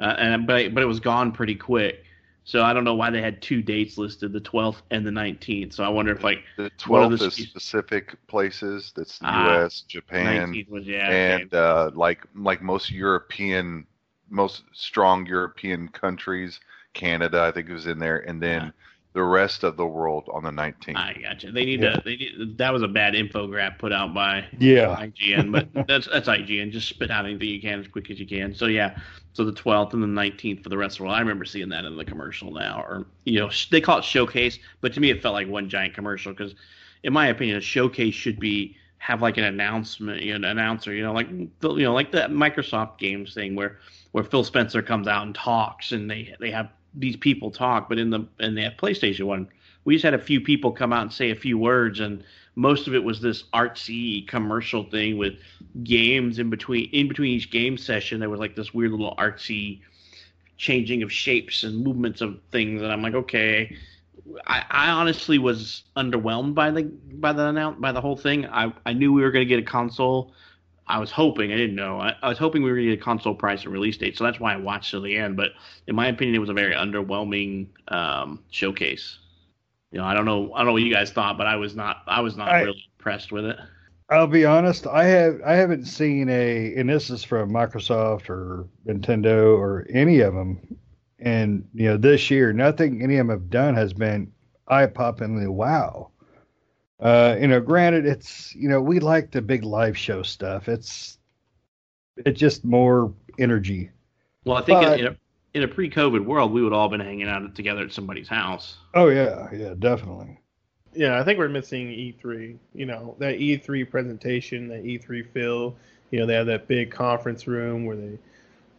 [0.00, 2.01] uh, and but but it was gone pretty quick.
[2.44, 5.74] So I don't know why they had two dates listed, the 12th and the 19th.
[5.74, 8.92] So I wonder if like The One of the twelfth is spe- specific places.
[8.96, 11.08] That's the Ah, U.S., Japan, was yeah.
[11.10, 13.86] and uh, like like most European,
[14.28, 16.58] most strong European countries,
[16.94, 18.72] Canada, I think it was in there, and then.
[19.14, 20.98] The rest of the world on the nineteenth.
[20.98, 21.52] I gotcha.
[21.52, 21.96] They need Yeah.
[21.96, 22.02] to.
[22.04, 26.28] They need, that was a bad infograph put out by Yeah, IGN, but that's that's
[26.28, 26.70] IGN.
[26.70, 28.54] Just spit out anything you can as quick as you can.
[28.54, 28.98] So yeah,
[29.32, 31.16] so the 12th and the 19th for the rest of the world.
[31.16, 34.58] I remember seeing that in the commercial now, or you know, they call it showcase,
[34.80, 36.54] but to me it felt like one giant commercial because,
[37.02, 40.94] in my opinion, a showcase should be have like an announcement, you know, an announcer,
[40.94, 41.28] you know, like
[41.60, 43.78] the- you know, like that Microsoft games thing where
[44.12, 47.98] where Phil Spencer comes out and talks, and they they have these people talk, but
[47.98, 49.48] in the in the PlayStation one,
[49.84, 52.22] we just had a few people come out and say a few words, and
[52.54, 55.34] most of it was this artsy commercial thing with
[55.82, 58.20] games in between in between each game session.
[58.20, 59.80] There was like this weird little artsy
[60.58, 63.76] changing of shapes and movements of things and i'm like okay.
[64.46, 66.84] I, I honestly was underwhelmed by the
[67.14, 68.46] by the by the whole thing.
[68.46, 70.32] I i knew we were going to get a console
[70.92, 73.00] i was hoping i didn't know I, I was hoping we were going to get
[73.00, 75.50] a console price and release date so that's why i watched till the end but
[75.86, 79.18] in my opinion it was a very underwhelming um, showcase
[79.90, 81.74] you know i don't know i don't know what you guys thought but i was
[81.74, 83.56] not i was not I- really impressed with it
[84.12, 84.86] I'll be honest.
[84.86, 90.20] I have I haven't seen a, and this is from Microsoft or Nintendo or any
[90.20, 90.60] of them,
[91.18, 94.30] and you know this year nothing any of them have done has been
[94.68, 96.10] eye poppingly wow.
[97.02, 100.68] Uh, you know, granted, it's you know we like the big live show stuff.
[100.68, 101.18] It's
[102.16, 103.90] it's just more energy.
[104.44, 105.16] Well, I think But- in, in a,
[105.54, 108.76] in a pre-COVID world, we would all been hanging out together at somebody's house.
[108.94, 110.38] Oh yeah, yeah, definitely.
[110.94, 112.56] Yeah, I think we're missing E3.
[112.74, 115.76] You know, that E3 presentation, that E3 feel.
[116.10, 118.18] You know, they have that big conference room where they,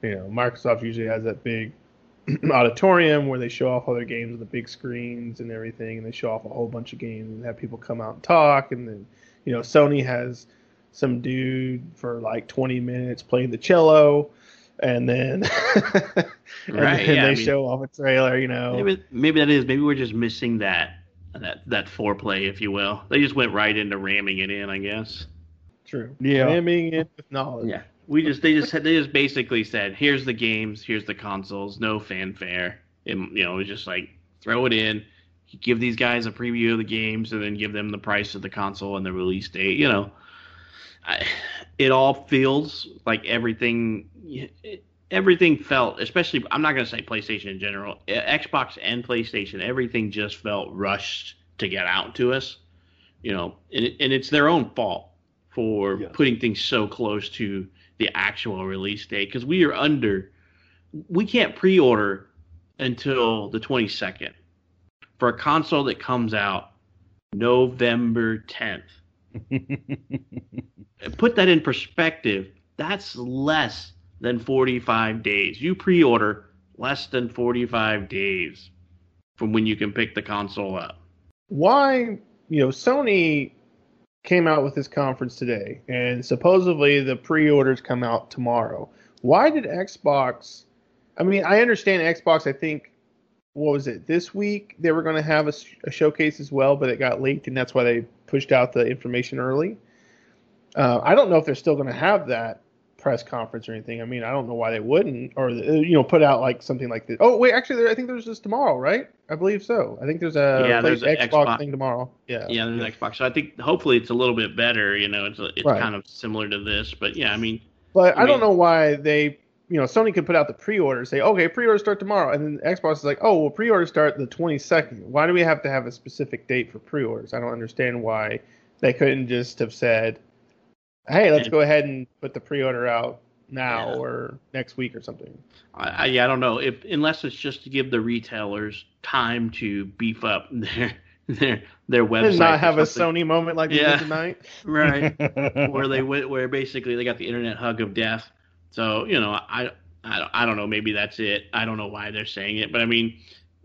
[0.04, 1.74] you know, Microsoft usually has that big
[2.52, 6.06] auditorium where they show off all their games on the big screens and everything, and
[6.08, 8.72] they show off a whole bunch of games and have people come out and talk.
[8.72, 9.06] And then,
[9.46, 10.48] you know, Sony has
[10.92, 14.30] some dude for like 20 minutes playing the cello,
[14.80, 15.44] and then,
[15.76, 16.26] and
[16.68, 18.38] Right, then yeah, they I mean- show off a trailer.
[18.38, 19.66] You know, Maybe, maybe that is.
[19.66, 20.96] Maybe we're just missing that
[21.34, 23.02] that that foreplay, if you will.
[23.10, 25.26] They just went right into ramming it in, I guess.
[25.86, 26.16] true.
[26.20, 26.44] Yeah.
[26.46, 27.68] Ramming it with knowledge.
[27.70, 27.82] Yeah.
[28.08, 31.80] We just they just had they just basically said, here's the games, here's the consoles,
[31.80, 32.80] no fanfare.
[33.06, 34.10] And you know, it was just like
[34.42, 35.06] throw it in,
[35.62, 38.42] give these guys a preview of the games, and then give them the price of
[38.42, 39.78] the console and the release date.
[39.78, 40.12] You know,
[41.06, 41.26] I,
[41.78, 44.10] it all feels like everything.
[45.12, 50.38] Everything felt, especially I'm not gonna say PlayStation in general, Xbox and PlayStation, everything just
[50.38, 52.58] felt rushed to get out to us.
[53.22, 55.10] You know, and, it, and it's their own fault
[55.50, 57.68] for putting things so close to
[57.98, 60.32] the actual release date because we are under
[61.08, 62.30] we can't pre-order
[62.80, 64.32] until the 22nd
[65.18, 66.72] for a console that comes out
[67.34, 68.84] November 10th.
[71.18, 72.52] Put that in perspective.
[72.78, 75.62] That's less than 45 days.
[75.62, 76.46] You pre-order
[76.78, 78.70] less than 45 days
[79.38, 81.00] from when you can pick the console up.
[81.48, 82.20] why
[82.50, 83.54] you know Sony
[84.24, 88.90] came out with this conference today, and supposedly the pre-orders come out tomorrow.
[89.22, 90.64] Why did Xbox?
[91.18, 92.48] I mean, I understand Xbox.
[92.48, 92.92] I think
[93.54, 94.76] what was it this week?
[94.80, 97.74] They were going to have a showcase as well, but it got leaked, and that's
[97.74, 99.78] why they pushed out the information early.
[100.76, 102.63] Uh, I don't know if they're still going to have that
[103.04, 104.02] press conference or anything.
[104.02, 106.62] I mean, I don't know why they wouldn't, or uh, you know, put out like
[106.64, 107.18] something like this.
[107.20, 109.08] Oh wait, actually, there, I think there's this tomorrow, right?
[109.30, 110.00] I believe so.
[110.02, 112.10] I think there's a Yeah, there's a Xbox, Xbox- thing tomorrow.
[112.28, 112.48] Yeah.
[112.50, 113.18] Yeah, there's Xbox.
[113.18, 114.96] So I think hopefully it's a little bit better.
[114.98, 115.82] You know, it's it's Right.
[115.82, 117.60] kind of similar to this, but yeah, I mean,
[117.94, 119.38] But I I, don't know why they,
[119.70, 122.74] you know, Sony could put out the pre-order, say, okay, pre-order start tomorrow, and then
[122.76, 125.04] Xbox is like, oh, well, pre-orders start the 22nd.
[125.04, 127.34] Why do we have to have a specific date for pre-orders?
[127.34, 128.40] I don't understand why
[128.80, 130.20] they couldn't just have said,
[131.08, 134.00] hey, let's And- go ahead and put the pre-order out now Yeah.
[134.00, 135.38] or next week or something.
[135.76, 139.50] I, I, yeah, I don't know if unless it's just to give the retailers time
[139.52, 140.94] to beef up their
[141.28, 142.84] their their website not have a.
[142.84, 143.92] Sony moment like Yeah.
[143.98, 144.38] did tonight.
[144.66, 145.16] right
[145.72, 148.30] where they went where basically they got the internet hug of death.
[148.72, 149.72] So you know, I
[150.04, 150.68] I don't, I don't know.
[150.68, 151.46] Maybe that's it.
[151.54, 153.18] I don't know why they're saying it, but I mean,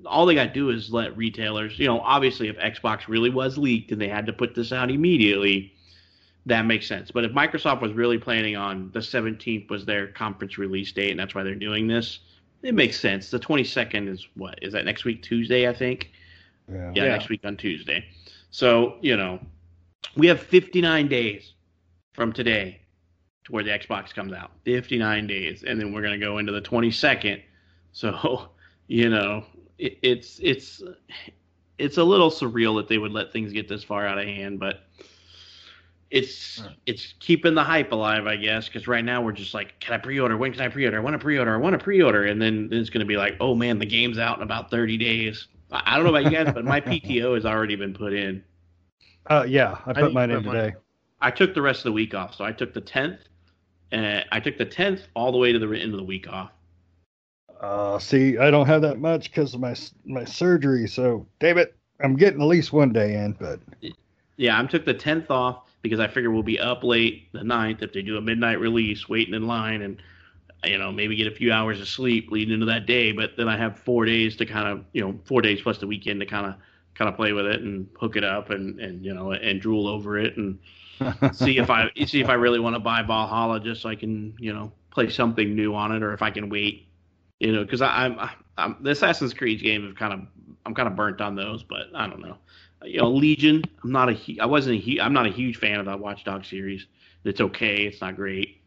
[0.07, 1.79] all they got to do is let retailers.
[1.79, 4.89] You know, obviously, if Xbox really was leaked and they had to put this out
[4.91, 5.73] immediately,
[6.49, 7.11] that makes sense.
[7.11, 11.21] But if Microsoft was really planning on the 17th was their conference release date, and
[11.21, 12.21] that's why they're doing this,
[12.63, 13.31] it makes sense.
[13.31, 15.69] The 22nd is what is that next week Tuesday?
[15.69, 16.11] I think
[16.71, 16.93] yeah.
[16.95, 17.09] yeah, Yeah.
[17.11, 18.05] next week on Tuesday.
[18.51, 19.39] So, you know,
[20.17, 21.53] we have 59 days
[22.15, 22.81] from today
[23.45, 24.51] to where the Xbox comes out.
[24.65, 25.65] 59 days.
[25.67, 27.43] And then we're going to go into the 22nd.
[27.91, 28.51] So,
[28.87, 29.45] you know,
[29.79, 30.83] it, it's it's
[31.79, 34.61] it's a little surreal that they would let things get this far out of hand,
[34.61, 34.87] but
[36.11, 39.95] it's it's keeping the hype alive, I guess, because right now we're just like, can
[39.95, 40.37] I pre-order?
[40.37, 40.97] When can I pre-order?
[40.97, 41.55] I want to pre-order.
[41.55, 43.87] I want to pre-order, and then, then it's going to be like, oh man, the
[43.87, 45.49] game's out in about 30 days.
[45.71, 48.43] I I don't know about you guys, but my PTO has already been put in.
[49.27, 50.77] Uh, yeah, I I put need mine in put mine today.
[51.21, 53.19] I took the rest of the week off, so I took the 10th,
[53.91, 56.53] and I took the 10th all the way to the end of the week off.
[57.61, 59.75] Uh, see, I don't have that much because of my
[60.07, 60.87] my surgery.
[60.87, 63.33] So, damn it, I'm getting at least one day in.
[63.33, 63.61] But
[64.37, 67.83] Yeah, I took the 10th off because I figure we'll be up late the 9th
[67.83, 70.03] if they do a midnight release, waiting in line, and
[70.65, 73.13] you know maybe get a few hours of sleep leading into that day.
[73.13, 75.87] But then I have four days to kind of you know four days plus the
[75.87, 76.55] weekend to kind of
[76.95, 79.87] kind of play with it and hook it up and and you know and drool
[79.87, 80.59] over it and
[81.33, 84.35] see if I see if I really want to buy Valhalla just so I can
[84.39, 86.87] you know play something new on it or if I can wait.
[87.39, 88.19] You know, because I'm,
[88.57, 90.21] I'm the Assassin's Creed game have kind of
[90.67, 92.37] I'm kind of burnt on those, but I don't know
[92.85, 93.63] you know, Legion.
[93.83, 96.25] I'm not a I wasn't a hu- I'm not a huge fan of that Watch
[96.25, 96.87] Dogs series.
[97.25, 97.85] It's okay.
[97.87, 98.63] It's not great.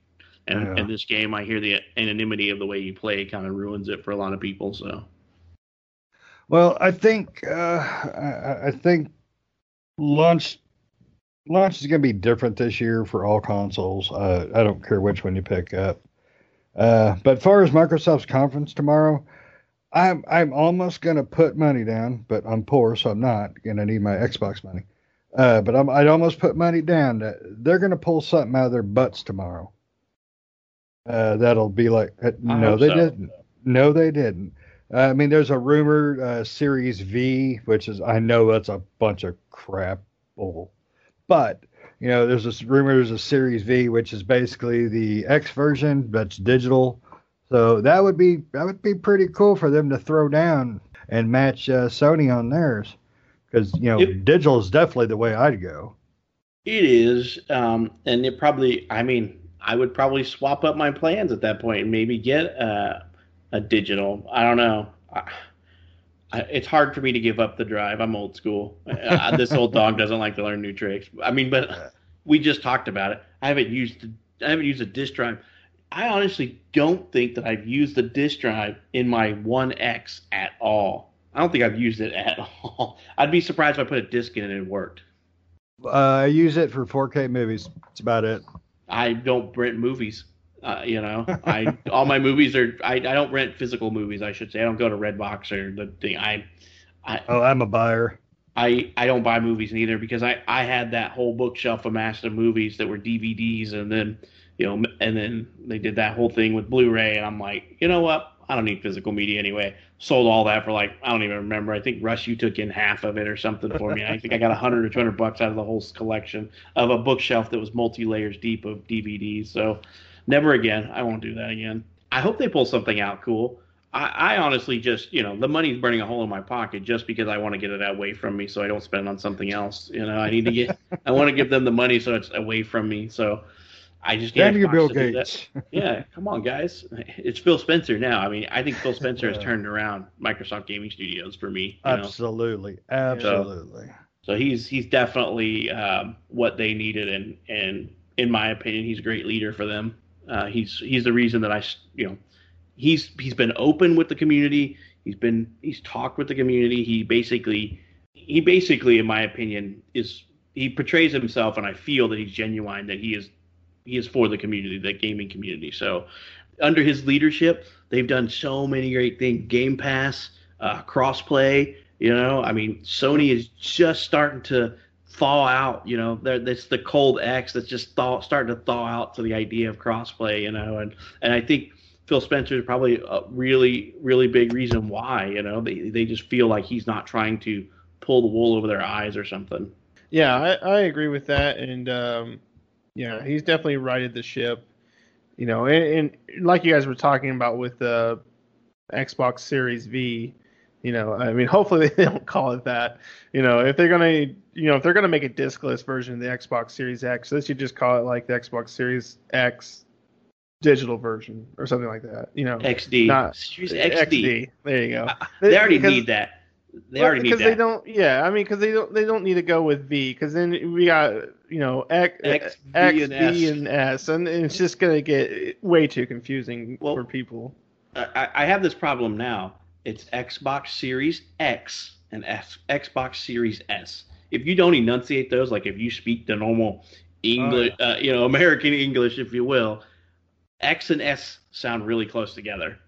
[0.48, 0.84] And Yeah.
[0.84, 3.90] in this game, I hear the anonymity of the way you play kind of ruins
[3.90, 4.74] it for a lot of people.
[4.74, 5.04] So
[6.50, 9.10] well, I think uh, I, I think
[9.98, 10.60] launch
[11.48, 14.12] launch is going to be different this year for all consoles.
[14.12, 16.02] Uh, I don't care which one you pick up.
[16.76, 19.24] Uh, but as far as Microsoft's conference tomorrow,
[19.94, 23.78] I'm I'm almost going to put money down, but I'm poor, so I'm not going
[23.78, 24.86] to need my Xbox money.
[25.38, 28.68] Uh, but I'm, I'd almost put money down that they're going to pull something out
[28.68, 29.72] of their butts tomorrow.
[31.08, 32.96] Uh, that'll be like, uh, no, they so.
[32.96, 33.32] didn't.
[33.66, 34.54] No, they didn't.
[34.94, 38.82] Uh, I mean, there's a rumor uh, Series V, which is I know that's a
[39.00, 40.02] bunch of crap
[40.36, 40.72] bull,
[41.28, 41.64] but
[42.00, 46.12] you know, there's this rumor there's a Series V, which is basically the X version
[46.12, 47.01] that's digital.
[47.52, 50.80] So that would be that would be pretty cool for them to throw down
[51.10, 52.96] and match uh, Sony on theirs,
[53.46, 54.10] because you know, Yep.
[54.24, 55.96] digital is definitely the way I'd go.
[56.66, 58.88] It is, um, and it probably.
[58.90, 62.46] I mean, I would probably swap up my plans at that point and maybe get
[62.46, 63.06] a,
[63.52, 64.26] a digital.
[64.32, 64.88] I don't know.
[65.14, 65.24] I,
[66.32, 68.00] I, it's hard for me to give up the drive.
[68.00, 68.78] I'm old school.
[68.88, 71.10] Uh, this old dog doesn't like to learn new tricks.
[71.24, 71.94] I mean, but
[72.26, 73.24] we just talked about it.
[73.42, 74.06] I haven't used.
[74.46, 75.40] I haven't used a disk drive.
[75.92, 80.52] I honestly don't think that I've used the disk drive in my One X at
[80.60, 81.14] all.
[81.34, 83.00] I don't think I've used it at all.
[83.18, 85.02] I'd be surprised if I put a disc in it and it worked.
[85.84, 87.68] Uh, I use it for 4K movies.
[87.84, 88.44] That's about it.
[88.88, 90.26] I don't rent movies.
[90.64, 92.78] Uh, you know, I all my movies are.
[92.84, 94.22] I, I don't rent physical movies.
[94.22, 94.60] I should say.
[94.62, 96.18] I don't go to Redbox or the thing.
[96.18, 96.46] I,
[97.04, 98.20] I, Oh, I'm a buyer.
[98.56, 102.34] I, I don't buy movies neither because I, I had that whole bookshelf amassed of
[102.34, 104.20] movies that were DVDs and then
[104.62, 107.88] you know and then they did that whole thing with Blu-ray and I'm like you
[107.88, 108.34] know what?
[108.48, 109.76] I don't need physical media anyway.
[109.98, 111.74] Sold all that for like I don't even remember.
[111.74, 114.06] I think Russ you took in half of it or something for me.
[114.06, 116.50] I think I got a hundred or two hundred bucks out of the whole collection
[116.76, 119.80] of a bookshelf that was multi layers deep of DVDs so
[120.28, 120.92] never again.
[120.94, 121.84] I won't do that again.
[122.12, 123.60] I hope they pull something out cool.
[123.94, 127.08] I, I honestly just, you know, the money's burning a hole in my pocket just
[127.08, 129.52] because I want to get it away from me so I don't spend on something
[129.52, 129.90] else.
[129.94, 132.32] You know, I need to get, I want to give them the money so it's
[132.34, 133.10] away from me.
[133.10, 133.44] So
[134.04, 134.88] I just Damn you, Xbox Bill.
[134.90, 135.48] Gates.
[135.72, 136.86] Yeah, come on, guys.
[137.18, 138.20] It's Phil Spencer now.
[138.20, 141.80] I mean, I think Phil Spencer has turned around Microsoft Gaming Studios for me.
[141.86, 141.98] You know?
[142.04, 143.90] Absolutely, absolutely.
[144.24, 149.04] So he's he's definitely um, what they needed, and and in my opinion, he's a
[149.04, 149.98] great leader for them.
[150.28, 151.64] Uh, he's he's the reason that I
[151.96, 152.18] you know
[152.76, 154.78] he's he's been open with the community.
[155.06, 156.84] He's been he's talked with the community.
[156.84, 157.80] He basically
[158.14, 160.24] he basically, in my opinion, is
[160.54, 162.88] he portrays himself, and I feel that he's genuine.
[162.88, 163.30] That he is
[163.92, 165.70] he is for the community, the gaming community.
[165.70, 166.06] So
[166.62, 169.48] under his leadership, they've done so many great things.
[169.48, 170.30] Game Pass,
[170.62, 171.76] uh, crossplay.
[172.00, 174.76] You know, I mean, Sony is just starting to
[175.10, 175.86] thaw out.
[175.86, 179.34] You know, that's the cold X that's just thaw, starting to thaw out to the
[179.34, 180.44] idea of crossplay.
[180.44, 181.74] You know, and and I think
[182.08, 185.26] Phil Spencer is probably a really really big reason why.
[185.26, 187.68] You know, they they just feel like he's not trying to
[188.00, 189.70] pull the wool over their eyes or something.
[190.12, 192.40] Yeah, I, I agree with that, and um,
[192.96, 194.68] yeah, he's definitely righted the ship.
[195.38, 198.20] You know, and, and like you guys were talking about with the
[198.94, 200.36] Xbox Series V,
[200.84, 202.98] you know, I mean, hopefully they don't call it that.
[203.34, 204.10] You know, if they're gonna,
[204.54, 207.42] you know, if they're gonna make a discless version of the Xbox Series X, they
[207.42, 209.86] should just call it like the Xbox Series X
[210.62, 212.30] digital version or something like that.
[212.36, 214.50] You know, XD, Not- Series XD.
[214.64, 215.08] There you go.
[215.42, 216.41] They already Because- need that.
[216.90, 217.86] They already need because they don't.
[217.86, 218.94] Yeah, I mean, because they don't.
[218.94, 220.14] They don't need to go with V.
[220.14, 221.14] Because then we got
[221.50, 223.52] you know X, X, V, X, and V, S.
[223.52, 227.56] and S, and it's just gonna get way too confusing Well- for people.
[227.94, 229.56] I, I have this problem now.
[229.84, 234.06] It's Xbox Series X and X, Xbox Series S.
[234.32, 236.86] If you don't enunciate those, like if you speak the normal
[237.24, 239.84] English, uh, you know, American English, if you will,
[240.62, 242.80] X and S sound really close together.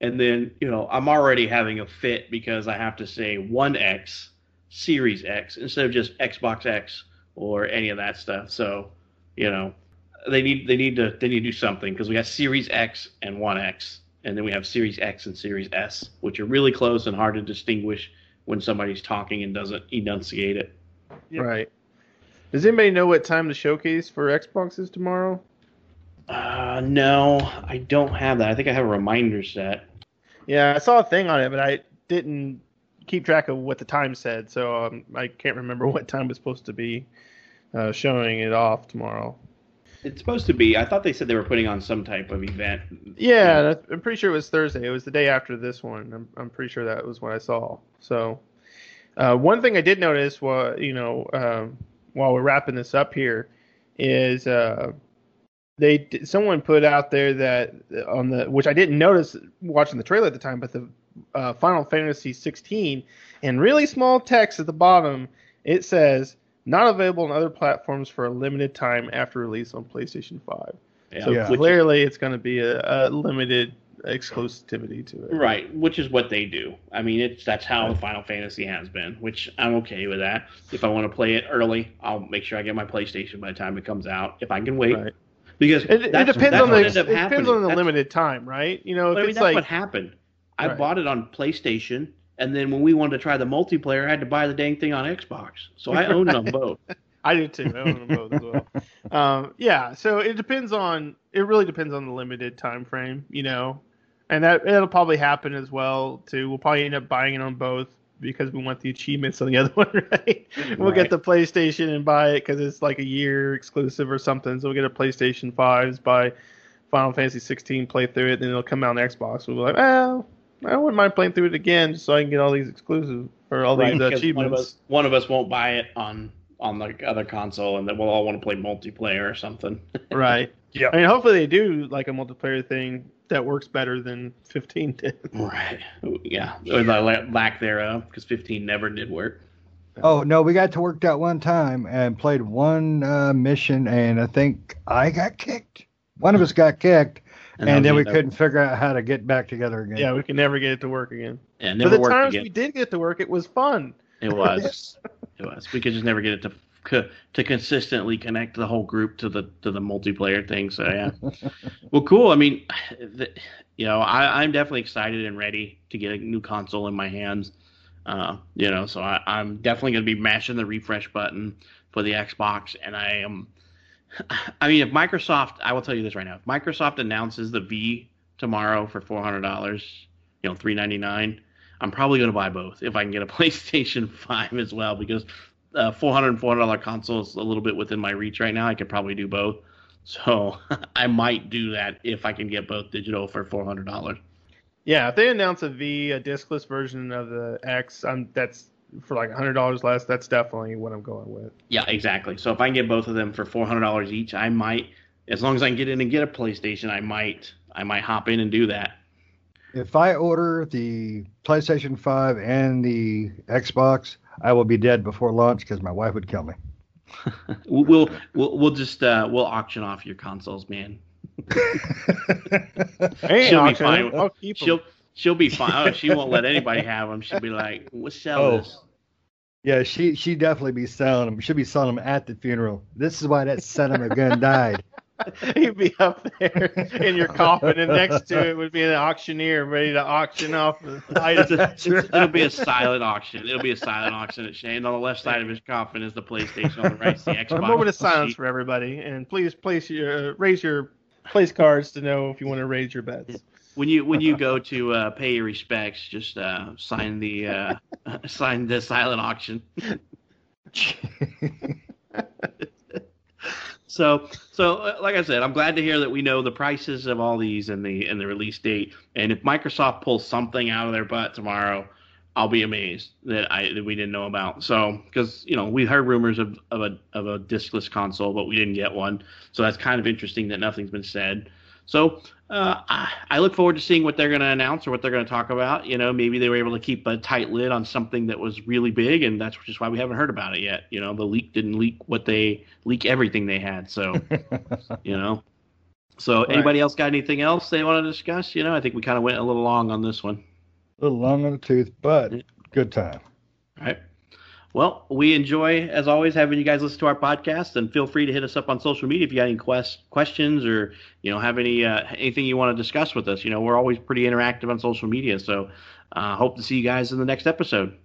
[0.00, 4.28] And then, you know, I'm already having a fit because I have to say 1X,
[4.68, 7.04] Series X, instead of just Xbox X
[7.34, 8.50] or any of that stuff.
[8.50, 8.90] So,
[9.36, 9.74] you know,
[10.30, 13.10] they need they need to they need to do something because we got Series X
[13.22, 17.06] and 1X, and then we have Series X and Series S, which are really close
[17.06, 18.10] and hard to distinguish
[18.44, 20.74] when somebody's talking and doesn't enunciate it.
[21.30, 21.44] Yep.
[21.44, 21.72] Right.
[22.52, 25.40] Does anybody know what time the showcase for Xbox is tomorrow?
[26.28, 28.50] Uh, no, I don't have that.
[28.50, 29.87] I think I have a reminder set.
[30.48, 32.62] Yeah, I saw a thing on it, but I didn't
[33.06, 36.38] keep track of what the time said, so um, I can't remember what time was
[36.38, 37.06] supposed to be
[37.74, 39.36] uh, showing it off tomorrow.
[40.04, 40.74] It's supposed to be.
[40.76, 42.80] I thought they said they were putting on some type of event.
[43.16, 44.86] Yeah, I'm pretty sure it was Thursday.
[44.86, 46.12] It was the day after this one.
[46.14, 47.78] I'm, I'm pretty sure that was what I saw.
[48.00, 48.38] So,
[49.18, 51.76] uh, one thing I did notice, while you know, um,
[52.14, 53.48] while we're wrapping this up here,
[53.98, 54.92] is uh,
[55.78, 57.74] they someone put out there that
[58.08, 60.88] on the which I didn't notice watching the trailer at the time, but the
[61.34, 63.02] uh, Final Fantasy 16
[63.42, 65.28] in really small text at the bottom
[65.64, 66.36] it says
[66.66, 70.74] not available on other platforms for a limited time after release on PlayStation 5.
[71.12, 71.56] Yeah, So Yeah.
[71.56, 73.74] clearly, it's going to be a, a limited
[74.04, 75.34] exclusivity to it.
[75.34, 76.74] Right, which is what they do.
[76.92, 80.48] I mean, it's that's how Final Fantasy has been, which I'm okay with that.
[80.72, 83.52] If I want to play it early, I'll make sure I get my PlayStation by
[83.52, 84.36] the time it comes out.
[84.40, 85.12] If I can wait, Right.
[85.58, 87.76] Because It, it depends that's on what the ended up it depends on the That's-
[87.76, 88.80] limited time, right?
[88.84, 90.14] You know, if I mean, it's that's like what happened.
[90.58, 90.78] I Right.
[90.78, 92.08] bought it on PlayStation,
[92.38, 94.76] and then when we wanted to try the multiplayer, I had to buy the dang
[94.76, 95.50] thing on Xbox.
[95.76, 96.78] So I owned them both.
[97.24, 97.72] I did too.
[97.74, 98.66] I own them both as well.
[99.10, 101.16] Um, yeah, so it depends on.
[101.32, 103.80] It really depends on the limited time frame, you know,
[104.28, 106.48] and that it'll probably happen as well too.
[106.50, 107.88] We'll probably end up buying it on both
[108.20, 110.46] because we want the achievements on the other one, right?
[110.78, 114.60] We'll get the PlayStation and buy it because it's like a year exclusive or something.
[114.60, 116.32] So we'll get a PlayStation Fives, buy
[116.90, 119.46] Final Fantasy 16, play through it, and then it'll come out on Xbox.
[119.46, 120.26] We'll be like, well,
[120.66, 123.28] I wouldn't mind playing through it again just so I can get all these exclusives
[123.50, 124.60] or all Right, these uh, because one of achievements.
[124.60, 128.08] us one of us won't buy it on on the other console, and then we'll
[128.08, 129.80] all want to play multiplayer or something.
[130.10, 130.52] Right.
[130.72, 130.88] Yeah.
[130.92, 135.18] I mean, hopefully they do like a multiplayer thing that works better than 15 did.
[135.32, 135.80] Right.
[136.24, 136.56] Yeah.
[136.72, 139.42] Or the lack thereof, because 15 never did work.
[140.02, 144.20] Oh no, we got to work that one time and played one uh, mission, and
[144.20, 145.86] I think I got kicked.
[146.18, 147.20] One of us got kicked,
[147.58, 149.96] and, that was then we couldn't figure out how to get back together again.
[149.96, 151.38] Yeah, we can never get it to work again.
[151.60, 152.44] Yeah, But the times again.
[152.44, 153.94] we did get to work, it was fun.
[154.20, 154.98] It was.
[155.38, 155.72] it was.
[155.72, 156.52] We could just never get it to
[157.34, 160.70] to consistently connect the whole group to the to the multiplayer thing.
[160.70, 161.10] So yeah.
[161.90, 162.30] well, cool.
[162.30, 162.66] I mean,
[162.98, 163.30] the,
[163.76, 167.08] you know, I, I'm definitely excited and ready to get a new console in my
[167.08, 167.52] hands.
[168.06, 171.54] Uh, you know, so I, I'm definitely going to be mashing the refresh button
[171.92, 173.48] for the Xbox, and I am.
[174.60, 177.60] I mean, if Microsoft, I will tell you this right now, if Microsoft announces the
[177.60, 178.08] V
[178.38, 179.84] tomorrow for four hundred dollars,
[180.42, 181.42] you know, three ninety nine,
[181.80, 184.96] I'm probably going to buy both if I can get a PlayStation Five as well
[184.96, 185.24] because
[185.74, 188.66] uh, 400 and 400 dollar console is a little bit within my reach right now.
[188.66, 189.56] I could probably do both,
[190.04, 190.58] so
[190.96, 194.18] I might do that if I can get both digital for 400 dollars.
[194.84, 198.70] Yeah, if they announce a V, a discless version of the X, I'm, that's
[199.02, 200.06] for like $100 less.
[200.06, 201.52] That's definitely what I'm going with.
[201.68, 202.38] Yeah, exactly.
[202.38, 204.88] So if I can get both of them for 400 dollars each, I might,
[205.28, 208.02] as long as I can get in and get a PlayStation, I might, I might
[208.02, 208.92] hop in and do that.
[209.74, 215.60] If I order the PlayStation 5 and the Xbox, I will be dead before launch
[215.60, 216.54] because my wife would kill me.
[217.66, 220.98] We'll we'll we'll, we'll just uh, we'll auction off your consoles, man.
[223.22, 224.14] Hey, She'll be fine.
[224.14, 224.66] I'll keep 'em.
[224.66, 224.80] She'll
[225.14, 225.88] she'll be fine.
[225.88, 227.20] Oh, she won't let anybody have them.
[227.20, 228.56] She'll be like, "We'll sell Oh.
[228.58, 228.78] this."
[229.64, 231.40] yeah, she she definitely be selling them.
[231.40, 232.82] She'll be selling them at the funeral.
[232.96, 234.82] This is why that son of a gun died.
[235.54, 236.66] He'd be up there
[237.00, 240.80] in your coffin, and next to it would be an auctioneer ready to auction off
[240.80, 241.86] the items.
[241.86, 243.46] It'll be a silent auction.
[243.46, 244.86] It'll be a silent auction at Shane.
[244.86, 246.84] On the left side of his coffin is the PlayStation.
[246.84, 247.58] On the right is the Xbox.
[247.58, 250.92] A moment of silence for everybody, and please place your uh, raise your
[251.24, 253.42] place cards to know if you want to raise your bets.
[253.74, 257.74] When you when you go to uh, pay your respects, just uh, sign the uh,
[258.26, 259.62] sign the silent auction.
[263.88, 267.06] So so uh, like I said, I'm glad to hear that we know the prices
[267.06, 268.92] of all these and the and the release date.
[269.16, 271.88] And if Microsoft pulls something out of their butt tomorrow,
[272.36, 274.62] I'll be amazed that I that we didn't know about.
[274.62, 278.44] So because you know we heard rumors of, of a of a discless console, but
[278.44, 279.24] we didn't get one.
[279.52, 281.50] So that's kind of interesting that nothing's been said.
[281.88, 282.20] So
[282.50, 282.82] uh,
[283.30, 285.28] I, look forward to seeing what they're going to announce or what they're going to
[285.28, 285.86] talk about.
[285.86, 288.66] You know, maybe they were able to keep a tight lid on something that was
[288.66, 290.82] really big, and that's just why we haven't heard about it yet.
[290.90, 293.90] You know, the leak didn't leak what they leak everything they had.
[293.90, 294.20] So
[295.02, 295.42] you know.
[296.18, 296.50] So Right.
[296.50, 298.54] anybody else got anything else they want to discuss?
[298.54, 300.44] You know, I think we kind of went a little long on this one.
[301.00, 302.32] a little long on the tooth, but
[302.72, 303.20] good time.
[303.80, 303.98] All right.
[304.74, 308.26] Well, we enjoy, as always, having you guys listen to our podcast, and feel free
[308.26, 310.92] to hit us up on social media if you got any quest- questions or
[311.22, 313.44] you know have any uh, anything you want to discuss with us.
[313.44, 315.70] You know, we're always pretty interactive on social media, so
[316.12, 317.96] uh, hope to see you guys in the next episode.